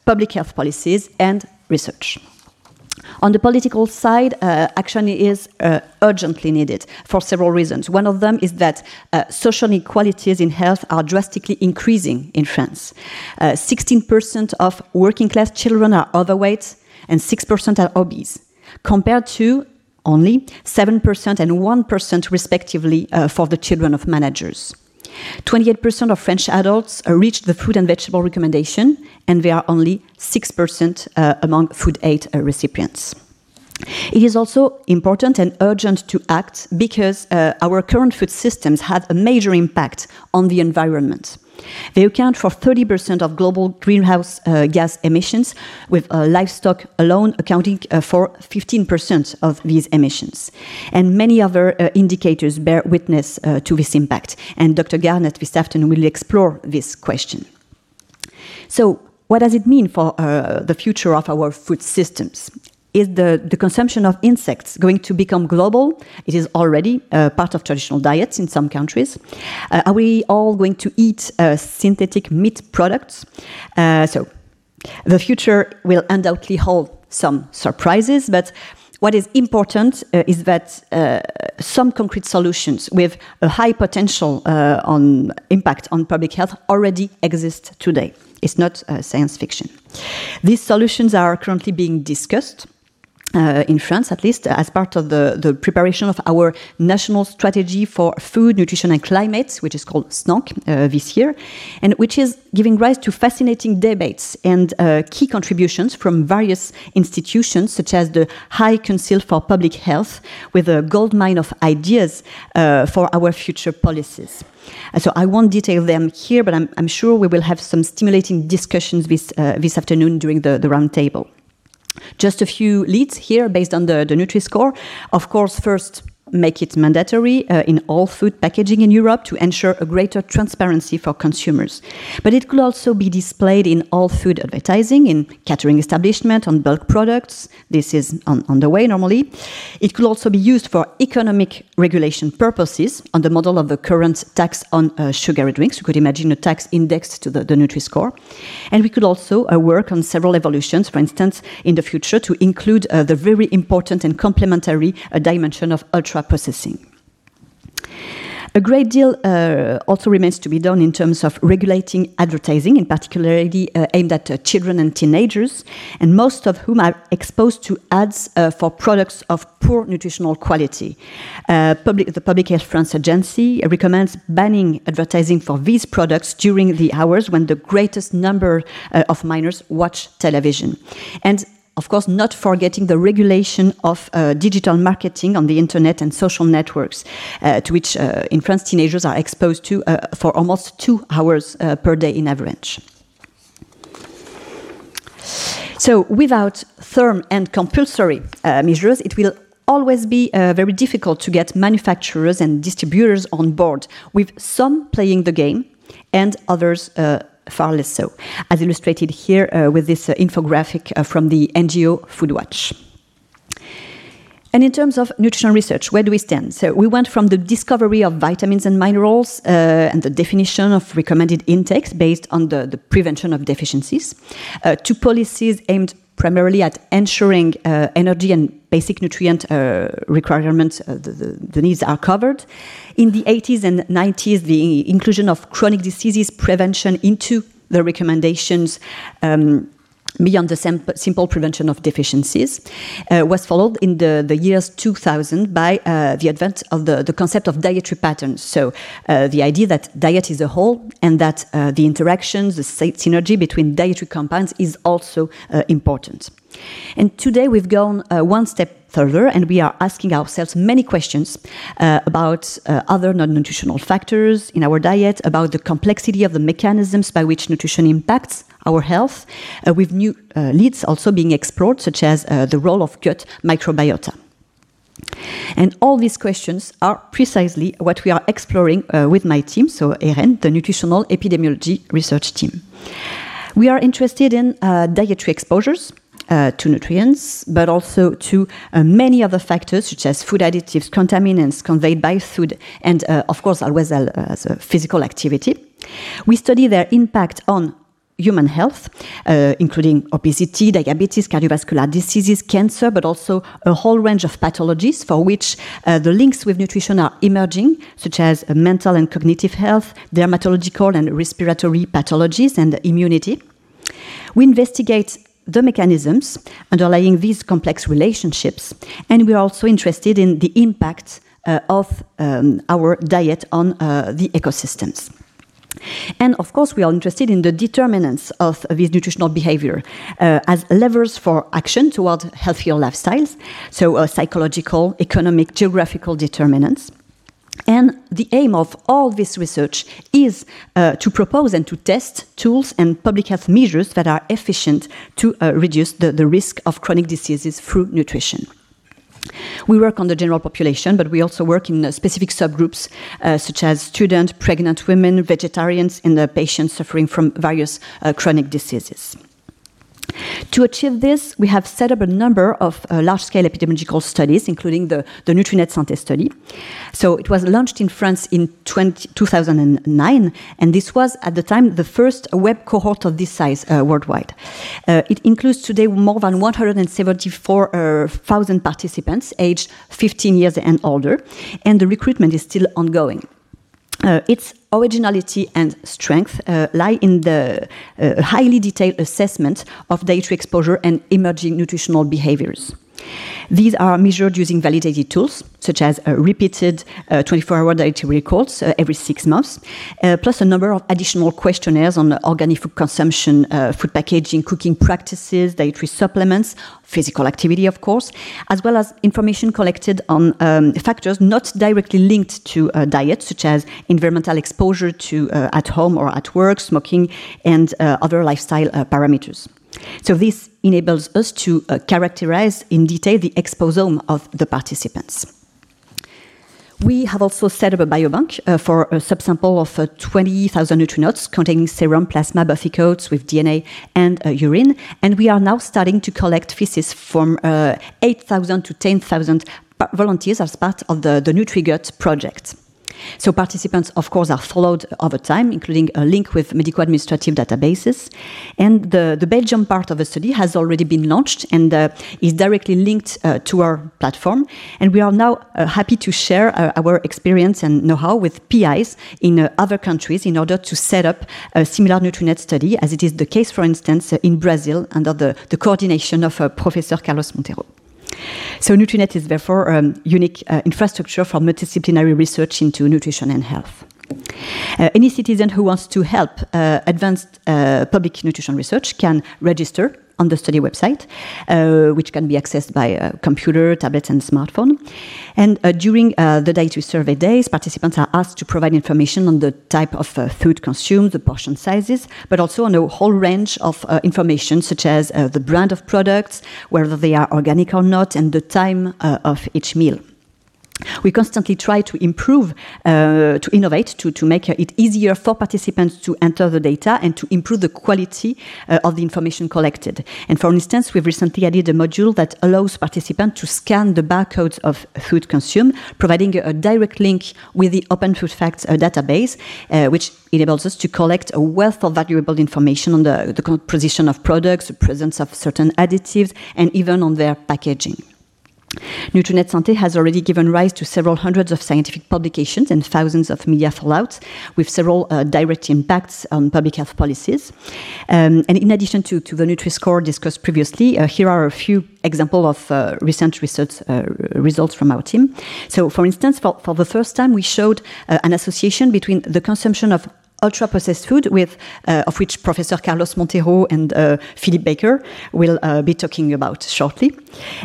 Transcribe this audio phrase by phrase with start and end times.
[0.06, 2.18] public health policies and research.
[3.22, 7.90] On the political side, uh, action is uh, urgently needed for several reasons.
[7.90, 12.94] One of them is that uh, social inequalities in health are drastically increasing in France.
[13.40, 16.76] 16% uh, of working class children are overweight
[17.08, 18.38] and 6% are obese,
[18.82, 19.66] compared to
[20.06, 24.74] only 7% and 1% respectively uh, for the children of managers.
[25.44, 30.02] 28% of French adults uh, reached the food and vegetable recommendation, and they are only
[30.18, 33.14] 6% uh, among food aid uh, recipients.
[34.12, 39.06] It is also important and urgent to act because uh, our current food systems have
[39.08, 41.38] a major impact on the environment.
[41.94, 45.54] They account for 30% of global greenhouse uh, gas emissions,
[45.88, 50.52] with uh, livestock alone accounting uh, for 15% of these emissions.
[50.92, 54.36] And many other uh, indicators bear witness uh, to this impact.
[54.56, 54.98] And Dr.
[54.98, 57.44] Garnett this afternoon will explore this question.
[58.68, 62.50] So, what does it mean for uh, the future of our food systems?
[62.94, 66.00] Is the, the consumption of insects going to become global?
[66.26, 69.18] It is already uh, part of traditional diets in some countries.
[69.70, 73.24] Uh, are we all going to eat uh, synthetic meat products?
[73.76, 74.26] Uh, so,
[75.04, 78.50] the future will undoubtedly hold some surprises, but
[79.00, 81.20] what is important uh, is that uh,
[81.58, 88.14] some concrete solutions with a high potential on impact on public health already exist today.
[88.42, 89.68] It's not science fiction.
[90.42, 92.66] These solutions are currently being discussed
[93.34, 97.84] uh, in France, at least, as part of the, the preparation of our national strategy
[97.84, 101.34] for food, nutrition, and climate, which is called SNANC uh, this year,
[101.82, 107.72] and which is giving rise to fascinating debates and uh, key contributions from various institutions,
[107.72, 110.20] such as the High Council for Public Health,
[110.52, 112.24] with a goldmine of ideas
[112.54, 114.44] uh, for our future policies.
[114.98, 118.46] So I won't detail them here, but I'm, I'm, sure we will have some stimulating
[118.46, 121.28] discussions this, uh, this afternoon during the, the roundtable.
[122.18, 124.74] Just a few leads here based on the, the Nutri-Score.
[125.12, 129.76] Of course, first, make it mandatory uh, in all food packaging in Europe to ensure
[129.80, 131.82] a greater transparency for consumers.
[132.22, 136.88] But it could also be displayed in all food advertising, in catering establishment, on bulk
[136.88, 137.48] products.
[137.70, 139.30] This is on, on the way normally.
[139.80, 144.24] It could also be used for economic regulation purposes on the model of the current
[144.34, 145.78] tax on uh, sugary drinks.
[145.78, 148.12] You could imagine a tax indexed to the, the Nutri-Score.
[148.70, 152.36] And we could also uh, work on several evolutions, for instance, in the future to
[152.40, 156.90] include uh, the very important and complementary uh, dimension of ultra processing.
[158.52, 162.84] A great deal uh, also remains to be done in terms of regulating advertising, in
[162.84, 165.64] particularly uh, aimed at uh, children and teenagers,
[166.00, 170.96] and most of whom are exposed to ads uh, for products of poor nutritional quality.
[171.48, 176.92] Uh, public, the Public Health France Agency recommends banning advertising for these products during the
[176.92, 180.76] hours when the greatest number uh, of minors watch television.
[181.22, 181.44] And
[181.80, 186.44] of course, not forgetting the regulation of uh, digital marketing on the internet and social
[186.44, 187.04] networks,
[187.40, 191.56] uh, to which uh, in France teenagers are exposed to uh, for almost two hours
[191.60, 192.80] uh, per day in average.
[195.78, 199.32] So, without firm and compulsory uh, measures, it will
[199.66, 205.32] always be very difficult to get manufacturers and distributors on board, with some playing the
[205.32, 205.64] game
[206.12, 206.90] and others
[207.50, 208.12] far less so,
[208.50, 212.72] as illustrated here uh, with this uh, infographic uh, from the NGO Foodwatch.
[214.52, 216.54] And in terms of nutritional research, where do we stand?
[216.54, 220.96] So we went from the discovery of vitamins and minerals uh, and the definition of
[220.96, 224.14] recommended intakes based on the, the prevention of deficiencies
[224.64, 230.94] uh, to policies aimed primarily at ensuring uh, energy and basic nutrient uh, requirements, uh,
[230.94, 232.44] the, the, the, needs are covered.
[232.96, 238.80] In the 80s and 90s, the inclusion of chronic diseases prevention into the recommendations
[239.22, 239.70] um,
[240.22, 240.56] beyond the
[240.96, 242.60] simple prevention of deficiencies,
[243.10, 247.12] uh, was followed in the, the years 2000 by uh, the advent of the, the
[247.12, 248.42] concept of dietary patterns.
[248.42, 248.72] So,
[249.08, 253.38] uh, the idea that diet is a whole and that uh, the interactions, the synergy
[253.38, 256.30] between dietary compounds is also uh, important.
[256.96, 261.38] And today we've gone uh, one step further and we are asking ourselves many questions
[261.78, 267.10] uh, about uh, other non-nutritional factors in our diet, about the complexity of the mechanisms
[267.10, 269.26] by which nutrition impacts our health,
[269.66, 273.24] uh, with new uh, leads also being explored, such as uh, the role of gut
[273.42, 274.14] microbiota.
[275.56, 279.94] And all these questions are precisely what we are exploring uh, with my team, so
[280.00, 282.62] EREN, the Nutritional Epidemiology Research Team.
[283.54, 285.92] We are interested in uh, dietary exposures,
[286.28, 292.00] uh, to nutrients, but also to many other factors such as food additives, contaminants conveyed
[292.00, 295.56] by food, and of course, always as physical activity.
[296.26, 297.74] We study their impact on
[298.20, 298.88] human health,
[299.26, 305.22] uh, including obesity, diabetes, cardiovascular diseases, cancer, but also a whole range of pathologies for
[305.24, 305.56] which
[305.86, 310.94] uh, the links with nutrition are emerging, such as uh, mental and cognitive health, dermatological
[310.94, 313.40] and respiratory pathologies, and immunity.
[314.34, 316.38] We investigate the mechanisms
[316.70, 318.74] underlying these complex relationships,
[319.08, 324.28] and we're also interested in the impact uh, of um, our diet on uh, the
[324.30, 325.10] ecosystems.
[326.18, 329.82] And of course, we are interested in the determinants of this nutritional behavior
[330.18, 333.36] uh, as levers for action toward healthier lifestyles,
[333.70, 336.90] so uh, psychological, economic, geographical determinants.
[337.66, 342.74] And the aim of all this research is uh, to propose and to test tools
[342.78, 347.06] and public health measures that are efficient to uh, reduce the, the risk of chronic
[347.06, 348.46] diseases through nutrition.
[349.66, 352.88] We work on the general population, but we also work in uh, specific subgroups
[353.20, 358.50] uh, such as students, pregnant women, vegetarians, and uh, patients suffering from various uh, chronic
[358.50, 359.16] diseases.
[360.52, 364.88] To achieve this, we have set up a number of uh, large-scale epidemiological studies, including
[364.88, 366.32] the, the Nutrinet Santé study.
[366.92, 371.76] So it was launched in France in 20, 2009, and this was at the time
[371.76, 374.34] the first web cohort of this size uh, worldwide.
[374.88, 381.22] Uh, it includes today more than 174,000 participants aged 15 years and older,
[381.62, 383.22] and the recruitment is still ongoing.
[384.02, 390.34] Uh, its originality and strength uh, lie in the uh, highly detailed assessment of dietary
[390.34, 392.74] exposure and emerging nutritional behaviors.
[393.50, 398.72] These are measured using validated tools, such as uh, repeated 24-hour uh, dietary records uh,
[398.78, 399.58] every six months,
[400.04, 405.54] uh, plus a number of additional questionnaires on organic food consumption, food packaging, cooking practices,
[405.56, 408.12] dietary supplements, physical activity, of course,
[408.50, 413.66] as well as information collected on um, factors not directly linked to diet, such as
[413.88, 417.08] environmental exposure to at home or at work, smoking,
[417.44, 419.48] and other lifestyle parameters.
[420.02, 425.40] So this enables us to uh, characterize in detail the exposome of the participants.
[426.82, 431.30] We have also set up a biobank uh, for a subsample of uh, 20,000 Nutrinautes
[431.30, 434.76] containing serum, plasma, buffy coats with DNA and uh, urine.
[435.02, 439.44] And we are now starting to collect feces from uh, 8,000 to 10,000
[439.92, 442.54] volunteers as part of the, the NutriGut project.
[443.18, 448.12] So participants, of course, are followed over time, including a link with medical administrative databases.
[448.58, 451.88] And the, the Belgium part of the study has already been launched and uh,
[452.20, 454.46] is directly linked uh, to our platform.
[454.80, 458.96] And we are now uh, happy to share uh, our experience and know-how with PIs
[459.20, 463.02] in uh, other countries in order to set up a similar Nutrinet study, as it
[463.02, 467.32] is the case, for instance, in Brazil under the, the coordination of uh, Professor Carlos
[467.32, 467.64] Monteiro.
[468.60, 473.44] So Nutrinet is therefore a um, unique uh, infrastructure for multidisciplinary research into nutrition and
[473.44, 473.84] health.
[474.78, 479.94] Uh, any citizen who wants to help uh, advanced uh, public nutrition research can register
[480.20, 481.06] on the study website,
[481.48, 484.78] uh, which can be accessed by a computer, tablets, and smartphone.
[485.36, 489.40] And uh, during uh, the dietary survey days, participants are asked to provide information on
[489.40, 493.58] the type of uh, food consumed, the portion sizes, but also on a whole range
[493.58, 497.82] of uh, information, such as uh, the brand of products, whether they are organic or
[497.82, 499.98] not, and the time of each meal.
[501.02, 505.96] We constantly try to improve, uh, to innovate, to, to make it easier for participants
[506.02, 508.36] to enter the data and to improve the quality
[508.68, 510.04] uh, of the information collected.
[510.28, 514.58] And for instance, we've recently added a module that allows participants to scan the barcodes
[514.60, 519.36] of food consumed, providing a, direct link with the Open Food Facts uh, database,
[519.70, 524.08] uh, which enables us to collect a wealth of valuable information on the, the composition
[524.08, 527.96] of products, the presence of certain additives, and even on their packaging.
[529.12, 533.46] Nutrinet Santé has already given rise to several hundreds of scientific publications and thousands of
[533.46, 534.20] media fallouts,
[534.56, 537.52] with several uh, direct impacts on public health policies.
[538.08, 541.84] Um, and in addition to, to the Nutri-Score discussed previously, uh, here are a few
[542.04, 544.02] examples of uh, recent research uh,
[544.34, 545.34] results from our team.
[545.68, 549.40] So, for instance, for, for the first time, we showed uh, an association between the
[549.40, 550.08] consumption of
[550.42, 551.56] ultra processed food, with
[551.88, 556.62] uh, of which Professor Carlos Monteiro and uh, Philip Baker will uh, be talking about
[556.62, 557.16] shortly,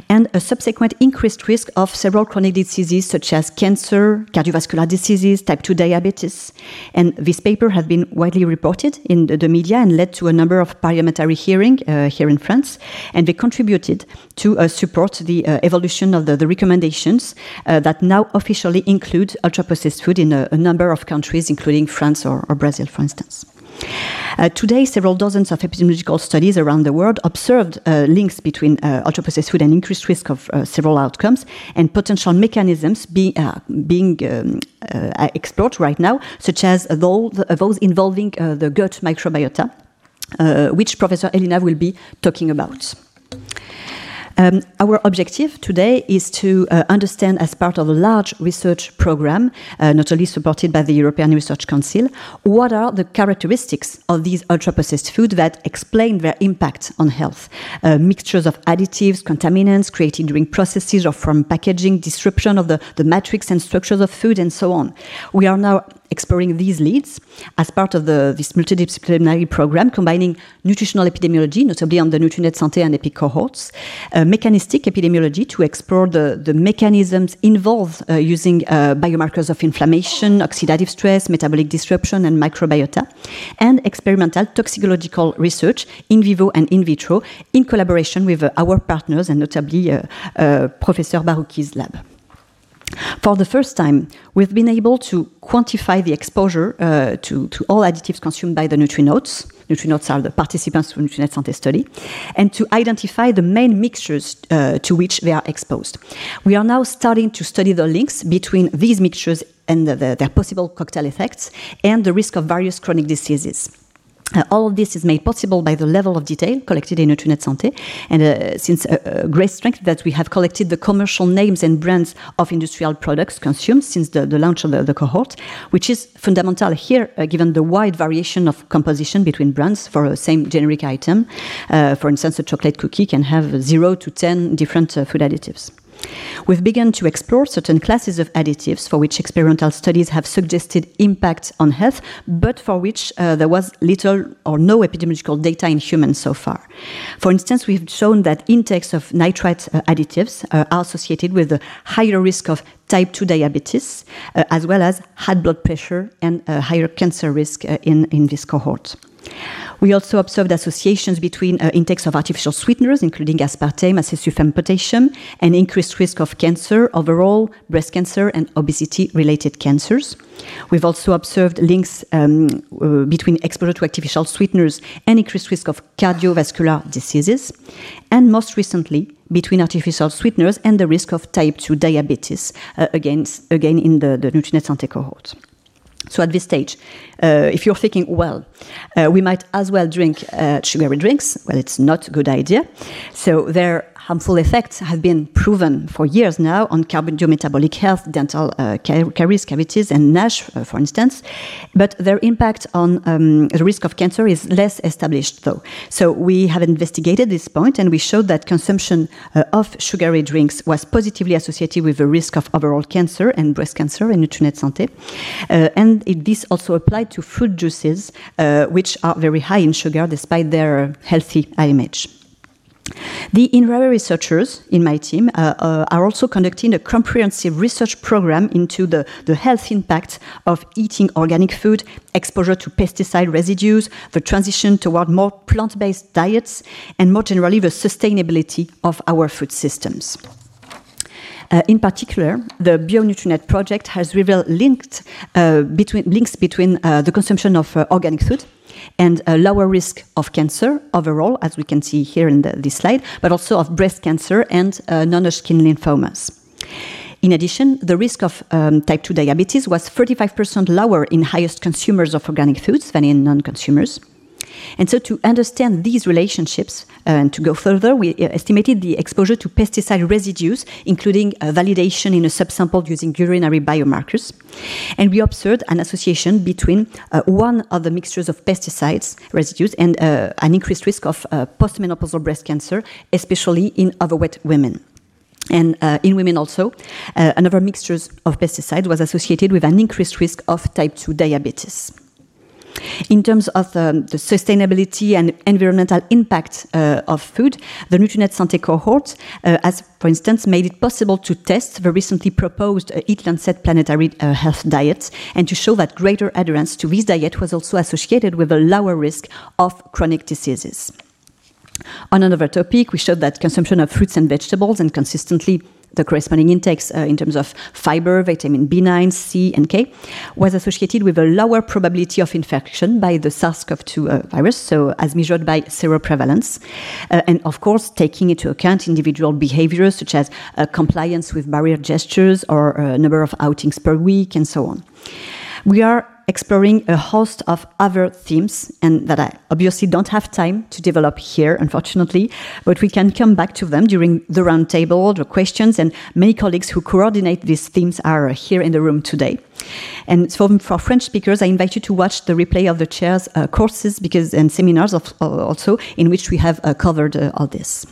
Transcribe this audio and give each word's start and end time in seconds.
and 0.09 0.27
a 0.33 0.39
subsequent 0.39 0.93
increased 0.99 1.47
risk 1.47 1.69
of 1.75 1.95
several 1.95 2.25
chronic 2.25 2.53
diseases 2.53 3.05
such 3.05 3.33
as 3.33 3.49
cancer, 3.49 4.25
cardiovascular 4.31 4.87
diseases, 4.87 5.41
type 5.41 5.61
2 5.61 5.73
diabetes. 5.73 6.53
And 6.93 7.15
this 7.15 7.39
paper 7.39 7.69
has 7.69 7.85
been 7.85 8.07
widely 8.11 8.45
reported 8.45 8.99
in 9.05 9.27
the, 9.27 9.37
the 9.37 9.49
media 9.49 9.77
and 9.77 9.95
led 9.95 10.13
to 10.13 10.27
a 10.27 10.33
number 10.33 10.59
of 10.59 10.79
parliamentary 10.81 11.35
hearings 11.35 11.81
uh, 11.87 12.09
here 12.09 12.29
in 12.29 12.37
France, 12.37 12.79
and 13.13 13.27
they 13.27 13.33
contributed 13.33 14.05
to 14.35 14.57
uh, 14.59 14.67
support 14.67 15.13
the 15.25 15.45
uh, 15.45 15.59
evolution 15.63 16.13
of 16.13 16.25
the, 16.25 16.35
the 16.35 16.47
recommendations 16.47 17.35
that 17.65 18.01
now 18.01 18.27
officially 18.33 18.83
include 18.85 19.35
ultra 19.43 19.63
processed 19.63 20.03
food 20.03 20.19
in 20.19 20.33
a, 20.33 20.47
a, 20.51 20.57
number 20.57 20.91
of 20.91 21.05
countries, 21.05 21.49
including 21.49 21.87
France 21.87 22.25
or, 22.25 22.45
or 22.49 22.55
Brazil, 22.65 22.87
for 22.87 23.01
instance. 23.01 23.45
Uh, 24.37 24.49
today, 24.49 24.85
several 24.85 25.15
dozens 25.15 25.51
of 25.51 25.59
epidemiological 25.59 26.19
studies 26.19 26.57
around 26.57 26.83
the 26.83 26.91
world 26.91 27.19
observed 27.23 27.79
uh, 27.85 28.05
links 28.09 28.39
between 28.39 28.77
uh, 28.83 29.03
ultra-processed 29.05 29.51
food 29.51 29.61
and 29.61 29.71
increased 29.71 30.09
risk 30.09 30.29
of 30.29 30.49
uh, 30.49 30.65
several 30.65 30.97
outcomes 30.97 31.45
and 31.75 31.93
potential 31.93 32.33
mechanisms 32.33 33.05
be, 33.05 33.33
uh, 33.37 33.59
being 33.87 34.17
um, 34.23 34.59
uh, 34.93 35.29
explored 35.35 35.79
right 35.79 35.99
now, 35.99 36.19
such 36.39 36.63
as 36.63 36.87
those, 36.89 37.31
those 37.49 37.77
involving 37.79 38.31
the 38.31 38.69
gut 38.69 38.99
microbiota, 39.03 39.69
which 40.73 40.97
Professor 40.97 41.29
Elina 41.33 41.59
will 41.59 41.75
be 41.75 41.93
talking 42.21 42.49
about. 42.49 42.95
Um, 44.37 44.61
our 44.79 44.99
objective 45.05 45.61
today 45.61 46.03
is 46.07 46.29
to 46.31 46.67
uh, 46.69 46.83
understand, 46.89 47.39
as 47.39 47.53
part 47.53 47.77
of 47.77 47.87
a 47.87 47.93
large 47.93 48.37
research 48.39 48.95
program, 48.97 49.51
uh, 49.79 49.93
not 49.93 50.11
only 50.11 50.25
supported 50.25 50.73
by 50.73 50.81
the 50.81 50.93
European 50.93 51.33
Research 51.33 51.67
Council, 51.67 52.09
what 52.43 52.73
are 52.73 52.91
the 52.91 53.05
characteristics 53.05 53.99
of 54.09 54.25
these 54.25 54.43
ultra 54.49 54.73
processed 54.73 55.11
foods 55.11 55.35
that 55.35 55.61
explain 55.65 56.17
their 56.17 56.35
impact 56.41 56.91
on 56.99 57.07
health. 57.07 57.47
Uh, 57.81 57.97
mixtures 57.97 58.45
of 58.45 58.59
additives, 58.61 59.23
contaminants 59.23 59.91
created 59.91 60.27
during 60.27 60.45
processes 60.45 61.05
or 61.05 61.13
from 61.13 61.43
packaging, 61.43 61.99
disruption 61.99 62.57
of 62.57 62.67
the, 62.67 62.79
the 62.97 63.03
matrix 63.05 63.49
and 63.49 63.61
structures 63.61 64.01
of 64.01 64.11
food, 64.11 64.37
and 64.37 64.51
so 64.51 64.73
on. 64.73 64.93
We 65.31 65.47
are 65.47 65.57
now 65.57 65.85
exploring 66.11 66.57
these 66.57 66.79
leads 66.79 67.19
as 67.57 67.69
part 67.69 67.95
of 67.95 68.05
the, 68.05 68.33
this 68.35 68.53
multidisciplinary 68.53 69.49
program 69.49 69.89
combining 69.89 70.37
nutritional 70.63 71.05
epidemiology, 71.05 71.65
notably 71.65 71.99
on 71.99 72.09
the 72.09 72.19
Nutrinet 72.19 72.55
Santé 72.55 72.83
and 72.83 72.95
EPIC 72.95 73.15
cohorts, 73.15 73.71
uh, 74.13 74.25
mechanistic 74.25 74.83
epidemiology 74.83 75.47
to 75.47 75.63
explore 75.63 76.07
the, 76.07 76.39
the 76.41 76.53
mechanisms 76.53 77.37
involved 77.41 78.03
uh, 78.09 78.15
using 78.15 78.63
uh, 78.67 78.95
biomarkers 78.95 79.49
of 79.49 79.63
inflammation, 79.63 80.39
oxidative 80.39 80.89
stress, 80.89 81.29
metabolic 81.29 81.69
disruption, 81.69 82.25
and 82.25 82.41
microbiota, 82.41 83.07
and 83.59 83.85
experimental 83.85 84.45
toxicological 84.45 85.33
research 85.37 85.87
in 86.09 86.21
vivo 86.21 86.51
and 86.55 86.69
in 86.69 86.83
vitro 86.83 87.21
in 87.53 87.63
collaboration 87.63 88.25
with 88.25 88.43
uh, 88.43 88.49
our 88.57 88.79
partners 88.79 89.29
and 89.29 89.39
notably 89.39 89.91
uh, 89.91 90.67
Professor 90.79 91.19
Barouki's 91.19 91.75
lab. 91.75 91.97
For 93.21 93.35
the 93.35 93.45
first 93.45 93.77
time, 93.77 94.07
we've 94.33 94.53
been 94.53 94.69
able 94.69 94.97
to 94.99 95.25
quantify 95.41 96.03
the 96.03 96.13
exposure 96.13 96.75
uh, 96.79 97.17
to, 97.21 97.47
to 97.49 97.65
all 97.69 97.81
additives 97.81 98.21
consumed 98.21 98.55
by 98.55 98.67
the 98.67 98.75
Nutrinautes. 98.75 99.47
Nutrinautes 99.69 100.13
are 100.13 100.21
the 100.21 100.31
participants 100.31 100.91
to 100.91 100.99
Nutrinet 100.99 101.33
Santé 101.33 101.53
study, 101.53 101.87
and 102.35 102.53
to 102.53 102.67
identify 102.71 103.31
the 103.31 103.41
main 103.41 103.81
mixtures 103.81 104.37
uh, 104.51 104.77
to 104.79 104.95
which 104.95 105.21
they 105.21 105.31
are 105.31 105.43
exposed. 105.45 105.97
We 106.43 106.55
are 106.55 106.63
now 106.63 106.83
starting 106.83 107.31
to 107.31 107.43
study 107.43 107.73
the 107.73 107.87
links 107.87 108.23
between 108.23 108.69
these 108.69 109.01
mixtures 109.01 109.43
and 109.67 109.87
the, 109.87 109.95
the, 109.95 110.15
their 110.19 110.29
possible 110.29 110.69
cocktail 110.69 111.05
effects 111.05 111.51
and 111.83 112.03
the 112.03 112.13
risk 112.13 112.35
of 112.35 112.45
various 112.45 112.79
chronic 112.79 113.07
diseases. 113.07 113.84
Uh, 114.33 114.43
all 114.49 114.65
of 114.67 114.75
this 114.75 114.95
is 114.95 115.05
made 115.05 115.23
possible 115.23 115.61
by 115.61 115.75
the 115.75 115.85
level 115.85 116.17
of 116.17 116.25
detail 116.25 116.59
collected 116.61 116.99
in 116.99 117.09
Nutrinet 117.09 117.43
Santé, 117.43 117.77
and 118.09 118.23
uh, 118.23 118.57
since 118.57 118.83
a, 118.85 119.23
uh, 119.23 119.27
great 119.27 119.51
strength 119.51 119.81
that 119.83 120.03
we 120.03 120.09
have 120.11 120.31
collected 120.31 120.69
the 120.71 120.77
commercial 120.77 121.27
names 121.27 121.61
and 121.61 121.79
brands 121.79 122.15
of 122.39 122.51
industrial 122.51 122.95
products 122.95 123.37
consumed 123.37 123.83
since 123.83 124.09
the, 124.09 124.25
the 124.25 124.39
launch 124.39 124.63
of 124.63 124.71
the, 124.71 124.81
the, 124.81 124.95
cohort, 124.95 125.39
which 125.69 125.91
is 125.91 126.07
fundamental 126.17 126.71
here, 126.71 127.11
uh, 127.17 127.27
given 127.27 127.53
the 127.53 127.61
wide 127.61 127.95
variation 127.95 128.47
of 128.47 128.67
composition 128.69 129.23
between 129.23 129.51
brands 129.51 129.87
for 129.87 130.05
a 130.05 130.17
same 130.17 130.49
generic 130.49 130.83
item. 130.83 131.27
Uh, 131.69 131.93
for 131.93 132.09
instance, 132.09 132.39
a 132.39 132.43
chocolate 132.43 132.79
cookie 132.79 133.05
can 133.05 133.21
have 133.21 133.61
zero 133.61 133.93
to 133.93 134.09
ten 134.09 134.55
different 134.55 134.97
uh, 134.97 135.05
food 135.05 135.21
additives. 135.21 135.69
We've 136.47 136.63
begun 136.63 136.91
to 136.93 137.05
explore 137.05 137.45
certain 137.45 137.79
classes 137.79 138.19
of 138.19 138.31
additives 138.33 138.87
for 138.87 138.97
which 138.97 139.19
experimental 139.19 139.71
studies 139.71 140.09
have 140.09 140.25
suggested 140.25 140.87
impact 140.99 141.51
on 141.59 141.71
health, 141.71 142.01
but 142.27 142.59
for 142.59 142.79
which 142.79 143.11
uh, 143.17 143.35
there 143.35 143.47
was 143.47 143.71
little 143.81 144.25
or 144.45 144.57
no 144.57 144.79
epidemiological 144.79 145.41
data 145.41 145.67
in 145.67 145.77
humans 145.77 146.17
so 146.17 146.33
far. 146.33 146.67
For 147.19 147.31
instance, 147.31 147.67
we've 147.67 147.89
shown 147.89 148.23
that 148.23 148.43
intakes 148.47 148.93
of 148.93 149.13
nitrite 149.13 149.67
uh, 149.73 149.81
additives 149.83 150.45
uh, 150.51 150.65
are 150.71 150.81
associated 150.81 151.33
with 151.33 151.51
a 151.51 151.59
higher 151.85 152.21
risk 152.21 152.49
of 152.49 152.63
type 152.87 153.13
2 153.13 153.25
diabetes, 153.25 154.05
uh, 154.35 154.43
as 154.49 154.67
well 154.67 154.81
as 154.81 155.01
high 155.15 155.35
blood 155.35 155.63
pressure 155.63 156.09
and 156.21 156.41
a 156.47 156.61
higher 156.61 156.87
cancer 156.87 157.31
risk 157.31 157.65
uh, 157.65 157.77
in, 157.83 158.05
in 158.05 158.27
this 158.27 158.45
cohort. 158.45 158.95
We 159.79 159.93
also 159.93 160.19
observed 160.19 160.51
associations 160.51 161.19
between 161.19 161.59
uh, 161.61 161.69
intakes 161.73 162.05
of 162.05 162.15
artificial 162.15 162.51
sweeteners, 162.51 163.03
including 163.03 163.37
aspartame, 163.37 163.99
acesulfame, 163.99 164.53
potassium, 164.53 165.09
and 165.41 165.55
increased 165.55 165.99
risk 165.99 166.19
of 166.19 166.37
cancer, 166.37 166.89
overall, 166.93 167.51
breast 167.69 167.91
cancer, 167.91 168.29
and 168.29 168.49
obesity 168.55 169.11
related 169.13 169.59
cancers. 169.59 170.15
We've 170.69 170.85
also 170.85 171.13
observed 171.13 171.59
links 171.59 172.05
um, 172.11 172.47
uh, 172.81 173.05
between 173.05 173.37
exposure 173.43 173.73
to 173.73 173.81
artificial 173.83 174.25
sweeteners 174.25 174.81
and 175.07 175.19
increased 175.19 175.51
risk 175.51 175.67
of 175.67 175.81
cardiovascular 175.97 176.89
diseases. 176.91 177.51
And 178.11 178.31
most 178.31 178.57
recently, 178.57 179.11
between 179.31 179.61
artificial 179.61 180.09
sweeteners 180.09 180.57
and 180.63 180.79
the 180.79 180.87
risk 180.87 181.11
of 181.11 181.31
type 181.31 181.57
2 181.57 181.75
diabetes, 181.75 182.53
uh, 182.77 182.87
again, 182.93 183.25
again 183.51 183.79
in 183.79 183.99
the, 183.99 184.17
the 184.17 184.31
Nutrinet 184.31 184.65
Santé 184.65 184.89
cohort. 184.89 185.33
So 186.09 186.21
at 186.21 186.31
this 186.31 186.43
stage, 186.43 186.77
uh, 187.23 187.49
if 187.51 187.65
you're 187.65 187.75
thinking, 187.75 188.05
well, 188.07 188.45
uh, 188.95 189.09
we 189.11 189.21
might 189.21 189.43
as 189.53 189.71
well 189.71 189.87
drink 189.87 190.23
uh, 190.33 190.61
sugary 190.63 190.97
drinks, 190.97 191.37
well, 191.47 191.57
it's 191.57 191.79
not 191.79 192.07
a 192.07 192.11
good 192.11 192.29
idea. 192.29 192.67
So 193.13 193.51
their 193.51 193.91
harmful 193.95 194.37
effects 194.37 194.77
have 194.77 195.01
been 195.01 195.25
proven 195.27 195.87
for 195.87 196.05
years 196.05 196.37
now 196.37 196.67
on 196.69 196.83
cardiometabolic 196.83 197.73
health, 197.73 198.11
dental 198.11 198.53
uh, 198.59 198.77
caries, 198.83 199.45
cavities, 199.45 199.91
and 199.91 200.13
NASH, 200.13 200.43
uh, 200.55 200.63
for 200.63 200.77
instance. 200.77 201.23
But 201.73 201.95
their 201.97 202.19
impact 202.21 202.67
on 202.75 203.01
um, 203.07 203.47
the 203.47 203.63
risk 203.63 203.83
of 203.83 203.95
cancer 203.95 204.27
is 204.27 204.47
less 204.49 204.79
established, 204.83 205.43
though. 205.43 205.63
So 205.89 206.11
we 206.11 206.45
have 206.47 206.61
investigated 206.61 207.31
this 207.31 207.47
point, 207.47 207.79
and 207.79 207.89
we 207.89 207.97
showed 207.97 208.27
that 208.27 208.45
consumption 208.45 209.09
of 209.53 209.75
sugary 209.79 210.21
drinks 210.21 210.61
was 210.67 210.85
positively 210.85 211.33
associated 211.33 211.83
with 211.83 211.97
the 211.97 212.05
risk 212.05 212.37
of 212.37 212.47
overall 212.53 212.83
cancer 212.83 213.29
and 213.31 213.55
breast 213.55 213.75
cancer 213.75 214.11
in 214.11 214.21
Nutrinet 214.21 214.55
Santé. 214.55 214.89
Uh, 215.49 215.69
and 215.75 216.03
it, 216.05 216.25
this 216.25 216.45
also 216.51 216.75
applied 217.05 217.11
to 217.11 217.21
fruit 217.21 217.55
juices, 217.55 218.11
uh, 218.37 218.65
which 218.71 218.97
are 219.03 219.15
very 219.19 219.39
high 219.39 219.63
in 219.63 219.73
sugar 219.73 220.07
despite 220.07 220.51
their 220.51 220.93
healthy 221.03 221.47
image. 221.57 222.07
The 223.33 223.49
INRAE 223.51 223.89
researchers 223.89 224.61
in 224.69 224.83
my 224.83 224.97
team 224.97 225.29
uh, 225.33 225.55
uh, 225.59 225.85
are 225.91 226.05
also 226.05 226.27
conducting 226.27 226.73
a 226.73 226.79
comprehensive 226.79 227.59
research 227.59 227.99
program 228.01 228.49
into 228.53 228.85
the, 228.85 229.05
the 229.25 229.33
health 229.33 229.71
impact 229.71 230.19
of 230.45 230.63
eating 230.75 231.09
organic 231.15 231.51
food, 231.51 231.83
exposure 232.13 232.55
to 232.55 232.69
pesticide 232.69 233.33
residues, 233.33 233.89
the 234.11 234.21
transition 234.21 234.77
toward 234.77 235.09
more 235.09 235.31
plant 235.31 235.79
based 235.79 236.13
diets, 236.13 236.63
and 236.99 237.11
more 237.11 237.23
generally 237.23 237.59
the 237.59 237.71
sustainability 237.71 238.69
of 238.83 239.01
our 239.07 239.27
food 239.27 239.51
systems. 239.51 240.17
Uh, 241.51 241.61
in 241.67 241.79
particular, 241.79 242.39
the 242.59 242.77
BioNutrinet 242.77 243.47
project 243.47 243.87
has 243.87 244.15
revealed 244.15 244.47
linked, 244.47 245.03
uh, 245.35 245.61
between, 245.61 246.03
links 246.05 246.35
between 246.35 246.79
uh, 246.83 247.01
the 247.01 247.11
consumption 247.11 247.55
of 247.55 247.75
uh, 247.77 247.85
organic 247.91 248.21
food 248.21 248.45
and 248.97 249.21
a 249.27 249.37
lower 249.37 249.67
risk 249.67 250.03
of 250.17 250.31
cancer 250.31 250.81
overall, 250.93 251.37
as 251.41 251.57
we 251.57 251.63
can 251.63 251.81
see 251.81 252.03
here 252.03 252.27
in 252.27 252.41
the, 252.41 252.53
this 252.57 252.75
slide, 252.75 253.01
but 253.21 253.31
also 253.31 253.59
of 253.59 253.75
breast 253.75 254.01
cancer 254.01 254.45
and 254.49 254.81
uh, 254.87 255.05
non-Hodgkin 255.05 255.59
lymphomas. 255.59 256.31
In 257.21 257.31
addition, 257.31 257.79
the 257.81 257.97
risk 257.97 258.21
of 258.21 258.43
um, 258.51 258.81
type 258.81 259.03
2 259.03 259.13
diabetes 259.13 259.67
was 259.67 259.89
35% 259.89 260.69
lower 260.69 261.05
in 261.05 261.23
highest 261.23 261.61
consumers 261.61 262.13
of 262.13 262.27
organic 262.29 262.59
foods 262.59 262.91
than 262.91 263.03
in 263.03 263.23
non 263.23 263.41
consumers. 263.41 263.99
And 264.77 264.89
so, 264.89 264.99
to 264.99 265.19
understand 265.23 265.83
these 265.83 266.07
relationships 266.07 266.85
uh, 267.07 267.11
and 267.11 267.33
to 267.33 267.41
go 267.41 267.53
further, 267.53 267.95
we 267.95 268.15
uh, 268.15 268.29
estimated 268.29 268.81
the 268.81 268.97
exposure 268.97 269.35
to 269.35 269.49
pesticide 269.49 270.09
residues, 270.09 270.65
including 270.85 271.33
uh, 271.41 271.51
validation 271.51 272.15
in 272.15 272.25
a 272.25 272.29
subsample 272.29 272.87
using 272.89 273.15
urinary 273.17 273.59
biomarkers. 273.59 274.33
And 274.97 275.11
we 275.11 275.19
observed 275.19 275.63
an 275.69 275.79
association 275.79 276.39
between 276.39 276.87
uh, 277.11 277.21
one 277.25 277.61
of 277.71 277.83
the 277.83 277.91
mixtures 277.91 278.29
of 278.29 278.43
pesticides 278.45 279.17
residues 279.33 279.73
and 279.75 279.99
uh, 280.01 280.33
an 280.41 280.53
increased 280.53 280.85
risk 280.85 281.05
of 281.05 281.25
postmenopausal 281.59 282.23
breast 282.23 282.45
cancer, 282.45 282.83
especially 283.13 283.67
in 283.75 283.93
overweight 284.01 284.39
women. 284.43 284.83
And 285.51 285.77
uh, 285.81 285.99
in 286.03 286.15
women 286.15 286.37
also, 286.37 286.71
uh, 287.15 287.33
another 287.37 287.61
mixtures 287.61 288.09
of 288.25 288.39
pesticides 288.39 288.87
was 288.87 288.99
associated 288.99 289.51
with 289.51 289.63
an 289.63 289.79
increased 289.79 290.19
risk 290.19 290.43
of 290.47 290.73
type 290.73 290.95
2 290.95 291.13
diabetes. 291.13 291.91
In 293.09 293.23
terms 293.23 293.47
of 293.49 293.75
um, 293.75 294.05
the 294.07 294.17
sustainability 294.17 295.15
and 295.15 295.33
environmental 295.45 296.01
impact 296.09 296.65
uh, 296.73 297.01
of 297.07 297.21
food, 297.21 297.57
the 297.89 297.97
Nutrinet 297.97 298.31
Santé 298.31 298.61
cohort 298.61 299.15
uh, 299.43 299.57
has, 299.63 299.81
for 299.99 300.07
instance, 300.07 300.47
made 300.47 300.65
it 300.65 300.81
possible 300.81 301.17
to 301.17 301.35
test 301.35 301.83
the 301.83 301.91
recently 301.91 302.31
proposed 302.31 302.91
uh, 302.91 303.01
Eat 303.07 303.25
Lancet 303.25 303.63
planetary 303.63 304.11
uh, 304.19 304.33
health 304.33 304.67
diet 304.69 305.11
and 305.35 305.47
to 305.47 305.55
show 305.55 305.75
that 305.75 305.95
greater 305.95 306.31
adherence 306.35 306.75
to 306.77 306.87
this 306.87 307.05
diet 307.05 307.39
was 307.39 307.53
also 307.53 307.77
associated 307.77 308.35
with 308.35 308.51
a 308.51 308.59
lower 308.59 308.95
risk 308.95 309.27
of 309.59 309.91
chronic 309.91 310.25
diseases. 310.25 310.91
On 312.11 312.23
another 312.23 312.47
topic, 312.47 312.91
we 312.91 312.97
showed 312.97 313.19
that 313.19 313.39
consumption 313.39 313.79
of 313.79 313.91
fruits 313.91 314.15
and 314.15 314.29
vegetables 314.29 314.79
and 314.79 314.93
consistently 314.93 315.61
the 315.95 316.03
corresponding 316.03 316.49
intakes 316.49 316.91
uh, 316.93 316.99
in 316.99 317.17
terms 317.17 317.35
of 317.35 317.53
fiber, 317.73 318.23
vitamin 318.23 318.67
B9, 318.67 319.11
C, 319.11 319.53
and 319.53 319.69
K, 319.69 319.91
was 320.35 320.53
associated 320.53 321.03
with 321.03 321.17
a 321.17 321.23
lower 321.23 321.61
probability 321.61 322.21
of 322.21 322.35
infection 322.35 322.99
by 322.99 323.17
the 323.17 323.31
SARS-CoV-2 323.31 324.09
uh, 324.09 324.27
virus, 324.27 324.57
so 324.57 324.93
as 324.99 325.15
measured 325.15 325.45
by 325.45 325.61
seroprevalence, 325.61 326.59
uh, 327.11 327.21
and 327.27 327.41
of 327.45 327.61
course 327.61 327.89
taking 327.89 328.29
into 328.29 328.49
account 328.49 328.87
individual 328.87 329.33
behaviors 329.33 329.95
such 329.95 330.15
as 330.15 330.29
uh, 330.57 330.65
compliance 330.65 331.33
with 331.33 331.49
barrier 331.49 331.77
gestures 331.77 332.43
or 332.49 332.79
uh, 332.79 332.97
number 332.97 333.21
of 333.21 333.33
outings 333.39 333.79
per 333.79 333.95
week 333.95 334.35
and 334.35 334.47
so 334.47 334.65
on. 334.65 334.83
We 335.65 335.81
are 335.81 336.07
exploring 336.27 336.83
a 336.87 336.97
host 336.97 337.43
of 337.47 337.67
other 337.79 338.09
themes 338.09 338.71
and 338.81 339.07
that 339.07 339.19
I 339.19 339.37
obviously 339.51 339.87
don't 339.87 340.07
have 340.07 340.31
time 340.31 340.65
to 340.71 340.81
develop 340.81 341.19
here, 341.19 341.55
unfortunately, 341.55 342.31
but 342.63 342.81
we 342.81 342.89
can 342.89 343.11
come 343.11 343.35
back 343.35 343.53
to 343.55 343.65
them 343.65 343.85
during 343.87 344.19
the 344.29 344.41
roundtable, 344.41 345.15
the 345.15 345.25
questions, 345.25 345.79
and 345.79 345.93
many 346.15 346.33
colleagues 346.33 346.69
who 346.69 346.81
coordinate 346.81 347.41
these 347.41 347.67
themes 347.67 347.99
are 348.01 348.29
here 348.29 348.61
in 348.61 348.71
the 348.71 348.81
room 348.81 349.01
today. 349.01 349.37
And 350.07 350.31
for, 350.33 350.59
for 350.59 350.79
French 350.79 351.03
speakers, 351.03 351.41
I 351.41 351.45
invite 351.45 351.75
you 351.75 351.81
to 351.81 351.93
watch 351.93 352.25
the 352.25 352.33
replay 352.33 352.69
of 352.69 352.79
the 352.79 352.87
chair's 352.87 353.27
uh, 353.35 353.47
courses 353.47 353.99
because 353.99 354.33
and 354.33 354.51
seminars 354.51 354.93
of, 354.93 355.13
uh, 355.21 355.45
also 355.45 355.77
in 355.97 356.09
which 356.09 356.29
we 356.31 356.37
have 356.37 356.59
uh, 356.63 356.73
covered 356.73 357.15
uh, 357.15 357.31
all 357.35 357.47
this. 357.47 357.85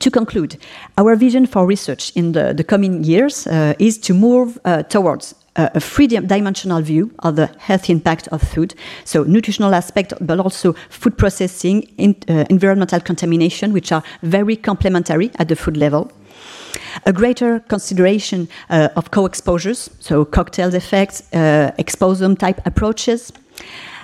To 0.00 0.10
conclude, 0.10 0.58
our 0.98 1.16
vision 1.16 1.46
for 1.46 1.66
research 1.66 2.12
in 2.14 2.32
the, 2.32 2.52
the 2.52 2.64
coming 2.64 3.02
years 3.02 3.46
uh, 3.46 3.74
is 3.78 3.98
to 3.98 4.14
move 4.14 4.58
uh, 4.64 4.82
towards 4.82 5.34
a 5.56 5.80
three-dimensional 5.80 6.82
view 6.82 7.12
of 7.20 7.36
the 7.36 7.46
health 7.58 7.88
impact 7.88 8.28
of 8.28 8.42
food. 8.42 8.74
So 9.04 9.22
nutritional 9.24 9.74
aspect, 9.74 10.12
but 10.20 10.40
also 10.40 10.74
food 10.88 11.16
processing, 11.16 11.82
in, 11.96 12.16
uh, 12.28 12.44
environmental 12.50 13.00
contamination, 13.00 13.72
which 13.72 13.92
are 13.92 14.02
very 14.22 14.56
complementary 14.56 15.30
at 15.38 15.48
the 15.48 15.56
food 15.56 15.76
level. 15.76 16.10
A 17.06 17.12
greater 17.12 17.60
consideration 17.60 18.48
uh, 18.70 18.88
of 18.96 19.10
co-exposures, 19.10 19.90
so 20.00 20.24
cocktail 20.24 20.74
effects, 20.74 21.22
uh, 21.32 21.72
exposome 21.78 22.38
type 22.38 22.60
approaches. 22.66 23.32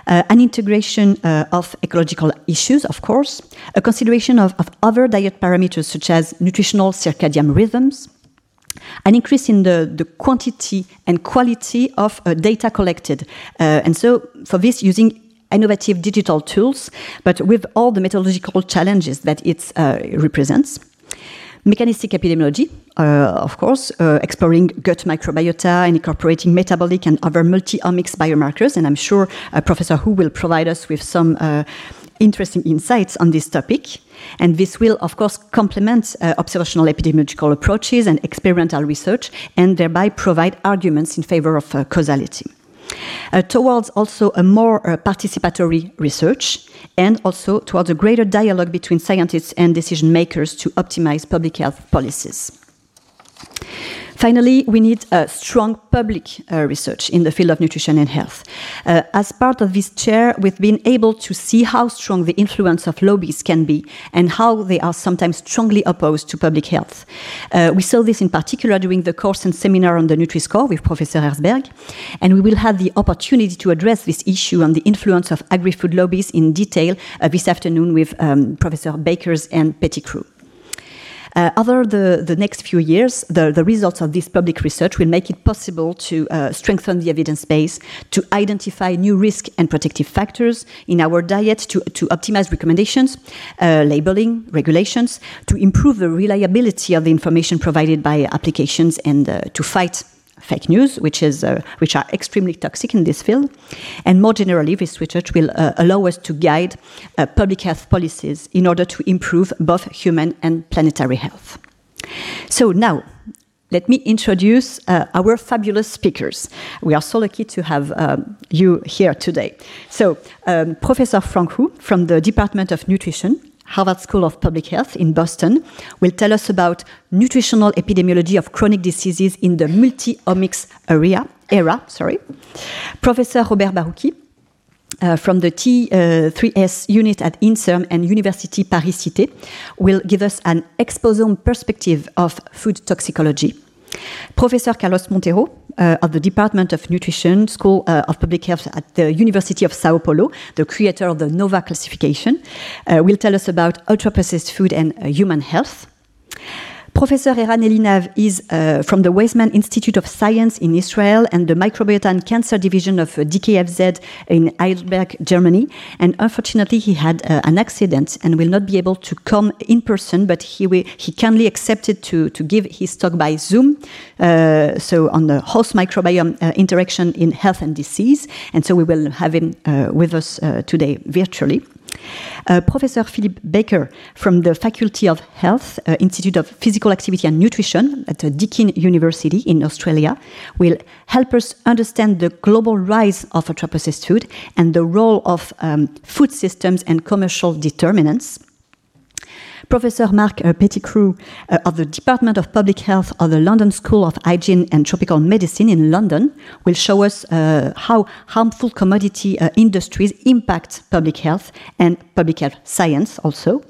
Uh, 0.07 0.23
an 0.29 0.41
integration 0.41 1.17
uh, 1.23 1.45
of 1.53 1.77
ecological 1.83 2.33
issues, 2.47 2.85
of 2.87 3.01
course, 3.01 3.43
a 3.75 3.81
consideration 3.81 4.39
of, 4.39 4.55
of 4.59 4.71
other 4.83 5.07
diet 5.07 5.41
parameters 5.41 5.85
such 5.85 6.11
as 6.11 6.35
nutritional 6.41 6.91
circadian 6.91 7.55
rhythms, 7.55 8.09
an 9.05 9.15
increase 9.15 9.49
in 9.49 9.63
the, 9.63 9.91
the 9.93 10.05
quantity 10.05 10.87
and 11.07 11.23
quality 11.23 11.93
of 11.97 12.21
uh, 12.27 12.35
data 12.35 12.71
collected. 12.71 13.27
Uh, 13.59 13.81
and 13.85 13.97
so, 13.97 14.29
for 14.45 14.59
this, 14.59 14.83
using 14.83 15.21
innovative 15.53 16.01
digital 16.01 16.41
tools, 16.41 16.91
but 17.25 17.41
with 17.41 17.67
all 17.75 17.91
the 17.91 18.01
methodological 18.01 18.63
challenges 18.63 19.21
that 19.21 19.45
it 19.47 19.73
uh, 19.77 19.99
represents. 20.15 20.79
Mechanistic 21.65 22.13
epidemiology, 22.13 22.71
uh, 22.97 23.35
of 23.37 23.59
course, 23.59 23.93
uh, 24.01 24.19
exploring 24.23 24.69
gut 24.83 25.05
microbiota 25.05 25.87
and 25.87 25.97
incorporating 25.97 26.55
metabolic 26.55 27.07
and 27.07 27.19
other 27.23 27.45
multi-omics 27.45 28.17
biomarkers. 28.17 28.79
And 28.79 28.87
I'm 28.87 28.95
sure 28.95 29.29
uh, 29.53 29.61
Professor 29.61 29.97
Hu 29.97 30.13
will 30.13 30.31
provide 30.31 30.69
us 30.69 30.89
with 30.89 31.03
some 31.03 31.37
interesting 32.21 32.63
insights 32.63 33.17
on 33.17 33.33
this 33.33 33.49
topic. 33.49 33.99
And 34.39 34.57
this 34.57 34.79
will, 34.79 34.97
of 35.01 35.17
course, 35.17 35.37
complement 35.37 36.15
uh, 36.21 36.35
observational 36.39 36.87
epidemiological 36.87 37.53
approaches 37.53 38.07
and 38.07 38.23
experimental 38.23 38.85
research, 38.85 39.31
and 39.57 39.77
thereby 39.77 40.11
provide 40.11 40.59
arguments 40.65 41.17
in 41.17 41.25
favor 41.25 41.57
of 41.57 41.75
uh, 41.75 41.85
causality. 41.85 42.47
Uh, 43.33 43.43
towards 43.43 43.91
also 43.91 44.31
a 44.35 44.43
more 44.43 44.89
uh, 44.89 44.97
participatory 44.97 45.93
research 45.99 46.69
and 46.97 47.21
also 47.25 47.61
towards 47.61 47.89
a 47.89 47.95
greater 47.95 48.25
dialogue 48.25 48.73
between 48.73 48.99
scientists 48.99 49.53
and 49.53 49.75
decision 49.75 50.13
makers 50.13 50.57
to 50.57 50.71
optimize 50.71 51.29
public 51.29 51.57
health 51.57 51.89
policies. 51.91 52.51
Finally, 54.21 54.65
we 54.67 54.81
need 54.81 55.07
a 55.13 55.27
strong 55.27 55.81
public 55.91 56.43
uh, 56.53 56.67
research 56.67 57.09
in 57.09 57.23
the 57.23 57.33
field 57.33 57.49
of 57.49 57.59
nutrition 57.59 57.97
and 57.97 58.11
health. 58.11 58.45
Uh, 58.85 59.01
as 59.15 59.33
part 59.33 59.63
of 59.63 59.73
this 59.73 59.89
chair, 59.95 60.35
we've 60.39 60.59
been 60.59 60.79
able 60.85 61.15
to 61.15 61.33
see 61.33 61.63
how 61.63 61.89
strong 61.89 62.27
the 62.27 62.35
influence 62.35 62.87
of 62.87 63.01
lobbies 63.01 63.43
can 63.43 63.65
be 63.65 63.83
and 64.13 64.29
how 64.33 64.57
they 64.57 64.79
are 64.81 64.93
sometimes 64.93 65.39
strongly 65.39 65.83
opposed 65.87 66.29
to 66.29 66.37
public 66.37 66.67
health. 66.67 67.07
Uh, 67.51 67.73
we 67.75 67.81
saw 67.81 68.03
this 68.03 68.21
in 68.21 68.29
particular 68.29 68.79
during 68.79 69.05
the 69.05 69.15
course 69.15 69.47
and 69.47 69.55
seminar 69.55 69.97
on 69.97 70.09
the 70.09 70.17
Nutri-Score 70.17 70.67
with 70.67 70.83
Professor 70.83 71.23
Hercberg, 71.23 71.71
and 72.21 72.35
we 72.35 72.43
will 72.43 72.57
have 72.57 72.77
the 72.77 72.93
opportunity 72.97 73.57
to 73.57 73.71
address 73.71 74.05
this 74.05 74.23
issue 74.27 74.63
on 74.63 74.75
the 74.75 74.83
influence 74.83 75.31
of 75.31 75.43
agri-food 75.51 75.95
lobbies 75.95 76.31
in 76.33 76.53
detail 76.53 76.95
uh, 77.23 77.29
this 77.29 77.49
afternoon 77.49 77.95
with 77.95 78.15
um, 78.21 78.59
Professor 78.59 78.93
Bakers 78.99 79.47
and 79.47 79.81
Petticrew. 79.81 80.27
Uh, 81.37 81.51
over 81.57 81.85
the, 81.85 82.23
the 82.27 82.37
next 82.37 82.63
few 82.63 82.79
years, 82.79 83.25
the, 83.29 83.53
the 83.53 83.65
results 83.65 84.01
of 84.01 84.13
this 84.13 84.29
public 84.29 84.63
research 84.63 84.99
will 84.99 85.07
make 85.07 85.31
it 85.31 85.45
possible 85.45 85.95
to 85.95 86.29
uh, 86.31 86.53
strengthen 86.53 87.01
the 87.01 87.11
evidence 87.11 87.45
base, 87.45 87.79
to 88.11 88.23
identify 88.33 88.95
new 88.95 89.17
risk 89.17 89.47
and 89.59 89.71
protective 89.71 90.07
factors 90.07 90.67
in 90.87 91.01
our 91.01 91.23
diet, 91.23 91.59
to, 91.59 91.81
to 91.81 92.07
optimize 92.09 92.51
recommendations, 92.51 93.17
uh, 93.61 93.85
labeling, 93.87 94.45
regulations, 94.51 95.21
to 95.47 95.57
improve 95.57 95.99
the 95.99 96.09
reliability 96.09 96.95
of 96.95 97.05
the 97.05 97.11
information 97.11 97.59
provided 97.59 98.03
by 98.03 98.27
applications, 98.33 98.99
and 98.99 99.29
uh, 99.29 99.41
to 99.55 99.63
fight 99.63 100.03
fake 100.41 100.69
news, 100.69 100.99
which, 101.01 101.23
is, 101.23 101.45
uh, 101.45 101.63
which 101.79 101.97
are 101.97 102.05
extremely 102.13 102.55
toxic 102.55 102.95
in 102.95 103.05
this 103.05 103.23
field. 103.23 103.51
And 104.05 104.21
more 104.21 104.35
generally, 104.35 104.75
this 104.75 105.01
research 105.01 105.35
will 105.35 105.51
uh, 105.55 105.73
allow 105.77 106.07
us 106.07 106.19
to 106.19 106.33
guide 106.33 106.77
uh, 107.19 107.27
public 107.27 107.61
health 107.63 107.89
policies 107.91 108.49
in 108.53 108.67
order 108.67 108.85
to 108.85 109.03
improve 109.07 109.53
both 109.61 109.91
human 109.93 110.35
and 110.43 110.69
planetary 110.71 111.17
health. 111.17 111.59
So 112.49 112.73
now, 112.73 113.03
let 113.71 113.89
me 113.89 113.97
introduce 113.97 114.81
uh, 114.89 115.07
our 115.15 115.37
fabulous 115.37 115.87
speakers. 115.87 116.49
We 116.83 116.95
are 116.95 117.03
so 117.03 117.19
lucky 117.21 117.45
to 117.45 117.63
have 117.63 117.93
um, 117.97 118.37
you 118.51 118.83
here 118.85 119.15
today. 119.15 119.57
So, 119.89 120.19
um, 120.47 120.75
Professor 120.77 121.21
Frank 121.21 121.53
Hu 121.53 121.73
from 121.79 122.07
the 122.07 122.21
Department 122.21 122.73
of 122.73 122.89
Nutrition 122.89 123.41
Harvard 123.71 124.01
School 124.01 124.25
of 124.25 124.41
Public 124.41 124.67
Health 124.67 124.97
in 124.97 125.13
Boston, 125.13 125.65
will 126.01 126.11
tell 126.11 126.33
us 126.33 126.51
about 126.51 126.85
nutritional 127.11 127.73
epidemiology 127.73 128.37
of 128.39 128.53
chronic 128.53 128.83
diseases 128.83 129.37
in 129.37 129.57
the 129.57 129.69
multi-omics 129.69 130.67
area, 130.89 131.27
era. 131.51 131.83
Sorry. 131.87 132.19
Professor 133.01 133.43
Robert 133.43 133.73
Barouki, 133.75 134.15
uh, 135.03 135.17
from 135.17 135.41
the 135.41 135.51
T3S 135.51 136.89
uh, 136.89 136.93
unit 136.93 137.23
at 137.23 137.41
INSERM 137.41 137.87
and 137.91 138.05
University 138.05 138.65
Paris-Cité 138.65 139.31
will 139.79 140.01
give 140.07 140.23
us 140.23 140.41
an 140.45 140.65
exposome 140.79 141.43
perspective 141.43 142.09
of 142.17 142.41
food 142.53 142.85
toxicology. 142.87 143.55
Professor 144.37 144.75
Carlos 144.75 145.09
Monteiro 145.11 145.49
uh, 145.79 145.97
of 146.03 146.13
the 146.13 146.21
Department 146.21 146.73
of 146.73 146.89
Nutrition, 146.91 147.49
School 147.49 147.85
uh, 147.87 148.03
of 148.09 148.19
Public 148.21 148.45
Health 148.45 148.67
at 148.77 148.95
the 148.95 149.13
University 149.13 149.65
of 149.65 149.73
Sao 149.73 149.99
Paulo, 149.99 150.31
the 150.55 150.65
creator 150.65 151.09
of 151.09 151.19
the 151.19 151.29
NOVA 151.29 151.63
classification, 151.63 152.43
uh, 152.87 153.03
will 153.03 153.17
tell 153.17 153.35
us 153.35 153.49
about 153.49 153.79
ultra 153.89 154.11
processed 154.11 154.53
food 154.53 154.73
and 154.73 154.93
uh, 154.99 155.07
human 155.07 155.41
health. 155.41 155.90
Professor 157.01 157.31
Eran 157.31 157.63
Elinav 157.63 158.13
is 158.15 158.43
uh, 158.51 158.83
from 158.83 159.01
the 159.01 159.09
Weizmann 159.09 159.55
Institute 159.55 159.97
of 159.97 160.07
Science 160.07 160.59
in 160.59 160.75
Israel 160.75 161.25
and 161.33 161.49
the 161.49 161.55
Microbiota 161.55 162.05
and 162.05 162.27
Cancer 162.27 162.59
Division 162.59 162.99
of 162.99 163.19
uh, 163.19 163.23
DKFZ 163.23 164.01
in 164.29 164.55
Heidelberg, 164.61 165.17
Germany. 165.23 165.67
And 165.99 166.15
unfortunately, 166.19 166.79
he 166.79 166.93
had 166.93 167.25
uh, 167.25 167.41
an 167.45 167.57
accident 167.57 168.19
and 168.23 168.37
will 168.37 168.51
not 168.51 168.67
be 168.67 168.77
able 168.77 168.97
to 168.97 169.15
come 169.15 169.51
in 169.67 169.81
person, 169.81 170.27
but 170.27 170.43
he, 170.43 170.67
will, 170.67 170.85
he 170.99 171.11
kindly 171.11 171.47
accepted 171.47 172.03
to, 172.03 172.29
to 172.29 172.43
give 172.43 172.67
his 172.67 172.95
talk 172.99 173.17
by 173.17 173.37
Zoom. 173.37 173.79
Uh, 174.19 174.79
so, 174.79 175.09
on 175.09 175.27
the 175.27 175.41
host 175.41 175.75
microbiome 175.75 176.37
uh, 176.43 176.53
interaction 176.55 177.15
in 177.15 177.33
health 177.33 177.63
and 177.63 177.75
disease. 177.75 178.29
And 178.53 178.67
so, 178.67 178.75
we 178.75 178.85
will 178.85 179.11
have 179.11 179.35
him 179.35 179.55
uh, 179.65 179.89
with 179.91 180.13
us 180.13 180.39
today 180.67 180.99
virtually. 181.07 181.63
Uh, 182.47 182.61
Professor 182.61 183.05
Philip 183.05 183.41
Baker 183.51 183.91
from 184.15 184.43
the 184.43 184.55
Faculty 184.55 185.09
of 185.09 185.21
Health, 185.35 185.79
uh, 185.87 185.97
Institute 186.01 186.37
of 186.37 186.47
Physical 186.47 186.91
Activity 186.91 187.29
and 187.29 187.39
Nutrition 187.39 188.05
at 188.09 188.19
Deakin 188.37 188.71
University 188.71 189.39
in 189.39 189.63
Australia, 189.63 190.17
will 190.59 190.77
help 191.07 191.35
us 191.35 191.55
understand 191.67 192.21
the 192.21 192.31
global 192.43 192.77
rise 192.77 193.25
of 193.33 193.49
ultra-processed 193.49 194.07
food 194.07 194.27
and 194.57 194.75
the 194.75 194.85
role 194.85 195.23
of 195.25 195.53
um, 195.61 195.89
food 196.03 196.33
systems 196.33 196.83
and 196.85 197.05
commercial 197.05 197.53
determinants. 197.53 198.39
Professor 199.69 200.09
Mark 200.13 200.37
Petticrew 200.59 201.17
uh, 201.49 201.59
of 201.65 201.77
the 201.77 201.85
Department 201.85 202.39
of 202.39 202.53
Public 202.53 202.81
Health 202.81 203.13
of 203.21 203.31
the 203.31 203.41
London 203.41 203.71
School 203.71 204.05
of 204.05 204.19
Hygiene 204.25 204.69
and 204.73 204.87
Tropical 204.87 205.21
Medicine 205.21 205.69
in 205.69 205.91
London 205.91 206.33
will 206.65 206.75
show 206.75 207.03
us 207.03 207.25
uh, 207.27 207.73
how 207.77 208.07
harmful 208.29 208.71
commodity 208.71 209.39
uh, 209.39 209.51
industries 209.57 210.13
impact 210.25 210.83
public 210.91 211.19
health 211.19 211.53
and 211.79 211.97
public 212.15 212.41
health 212.41 212.57
science 212.65 213.19
also. 213.21 213.63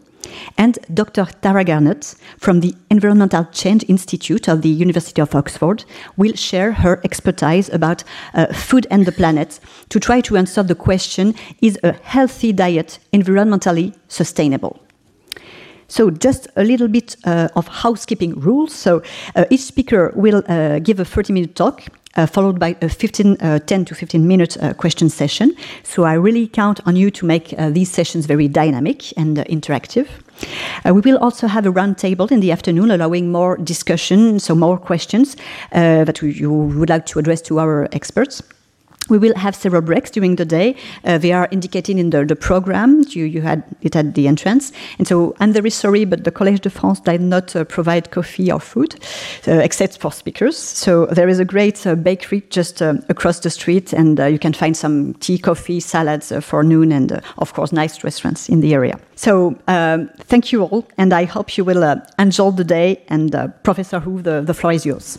And 0.58 0.78
Dr. 0.92 1.26
Tara 1.40 1.64
Garnett 1.64 2.14
from 2.38 2.60
the 2.60 2.74
Environmental 2.90 3.46
Change 3.52 3.84
Institute 3.88 4.48
of 4.48 4.62
the 4.62 4.68
University 4.68 5.20
of 5.20 5.34
Oxford 5.34 5.84
will 6.16 6.34
share 6.34 6.72
her 6.72 7.00
expertise 7.04 7.68
about 7.70 8.04
uh, 8.34 8.46
food 8.52 8.86
and 8.90 9.06
the 9.06 9.12
planet 9.12 9.60
to 9.88 9.98
try 9.98 10.20
to 10.20 10.36
answer 10.36 10.62
the 10.62 10.74
question 10.74 11.34
is 11.62 11.78
a 11.82 11.92
healthy 12.02 12.52
diet 12.52 12.98
environmentally 13.12 13.94
sustainable? 14.08 14.78
So, 15.90 16.08
just 16.08 16.46
a 16.54 16.62
little 16.62 16.86
bit 16.86 17.16
uh, 17.24 17.48
of 17.56 17.66
housekeeping 17.66 18.38
rules. 18.38 18.72
So, 18.72 19.02
uh, 19.34 19.44
each 19.50 19.62
speaker 19.62 20.12
will 20.14 20.44
uh, 20.48 20.78
give 20.78 21.00
a 21.00 21.04
30 21.04 21.32
minute 21.32 21.56
talk. 21.56 21.82
Uh, 22.16 22.26
followed 22.26 22.58
by 22.58 22.76
a 22.82 22.88
15, 22.88 23.36
uh, 23.40 23.60
10 23.60 23.84
to 23.84 23.94
15 23.94 24.26
minute 24.26 24.56
uh, 24.60 24.74
question 24.74 25.08
session. 25.08 25.54
So 25.84 26.02
I 26.02 26.14
really 26.14 26.48
count 26.48 26.80
on 26.84 26.96
you 26.96 27.08
to 27.12 27.24
make 27.24 27.54
these 27.56 27.88
sessions 27.88 28.26
very 28.26 28.48
dynamic 28.48 29.16
and 29.16 29.36
interactive. 29.36 30.08
we 30.84 31.00
will 31.02 31.18
also 31.18 31.46
have 31.46 31.66
a 31.66 31.72
roundtable 31.72 32.28
in 32.32 32.40
the 32.40 32.50
afternoon, 32.50 32.90
allowing 32.90 33.30
more 33.30 33.56
discussion, 33.58 34.40
so 34.40 34.56
more 34.56 34.76
questions 34.76 35.36
that 35.70 36.20
we, 36.20 36.32
you 36.32 36.50
would 36.50 36.90
like 36.90 37.06
to 37.06 37.20
address 37.20 37.40
to 37.42 37.60
our 37.60 37.88
experts. 37.92 38.42
We 39.10 39.18
will 39.18 39.34
have 39.34 39.54
several 39.54 39.82
breaks 39.82 40.10
during 40.10 40.36
the 40.36 40.44
day. 40.44 40.76
Uh, 41.04 41.18
they 41.18 41.32
are 41.32 41.48
indicated 41.50 41.98
in 41.98 42.10
the, 42.10 42.24
the 42.24 42.36
program. 42.36 43.04
You, 43.08 43.24
you 43.24 43.42
had 43.42 43.64
it 43.82 43.96
at 43.96 44.14
the 44.14 44.28
entrance. 44.28 44.72
And 44.98 45.06
so 45.06 45.34
I'm 45.40 45.52
very 45.52 45.70
sorry, 45.70 46.04
but 46.04 46.24
the 46.24 46.30
Collège 46.30 46.60
de 46.60 46.70
France 46.70 47.00
did 47.00 47.20
not 47.20 47.54
uh, 47.56 47.64
provide 47.64 48.10
coffee 48.12 48.52
or 48.52 48.60
food, 48.60 48.94
uh, 49.48 49.52
except 49.52 49.98
for 49.98 50.12
speakers. 50.12 50.56
So 50.56 51.06
there 51.06 51.28
is 51.28 51.40
a 51.40 51.44
great 51.44 51.86
uh, 51.86 51.96
bakery 51.96 52.42
just 52.50 52.80
um, 52.80 53.02
across 53.08 53.40
the 53.40 53.50
street, 53.50 53.92
and 53.92 54.20
uh, 54.20 54.26
you 54.26 54.38
can 54.38 54.52
find 54.52 54.76
some 54.76 55.14
tea, 55.14 55.38
coffee, 55.38 55.80
salads 55.80 56.30
uh, 56.30 56.40
for 56.40 56.62
noon, 56.62 56.92
and 56.92 57.20
of 57.38 57.52
course, 57.52 57.72
nice 57.72 58.04
restaurants 58.04 58.48
in 58.48 58.60
the 58.60 58.74
area. 58.74 58.98
So 59.16 59.58
um, 59.66 60.08
thank 60.18 60.52
you 60.52 60.62
all, 60.62 60.86
and 60.96 61.12
I 61.12 61.24
hope 61.24 61.58
you 61.58 61.64
will 61.64 62.00
enjoy 62.18 62.52
the 62.52 62.64
day. 62.64 63.02
And 63.08 63.52
Professor 63.64 64.00
Hu, 64.00 64.22
the, 64.22 64.40
the 64.40 64.54
floor 64.54 64.72
is 64.72 64.86
yours. 64.86 65.18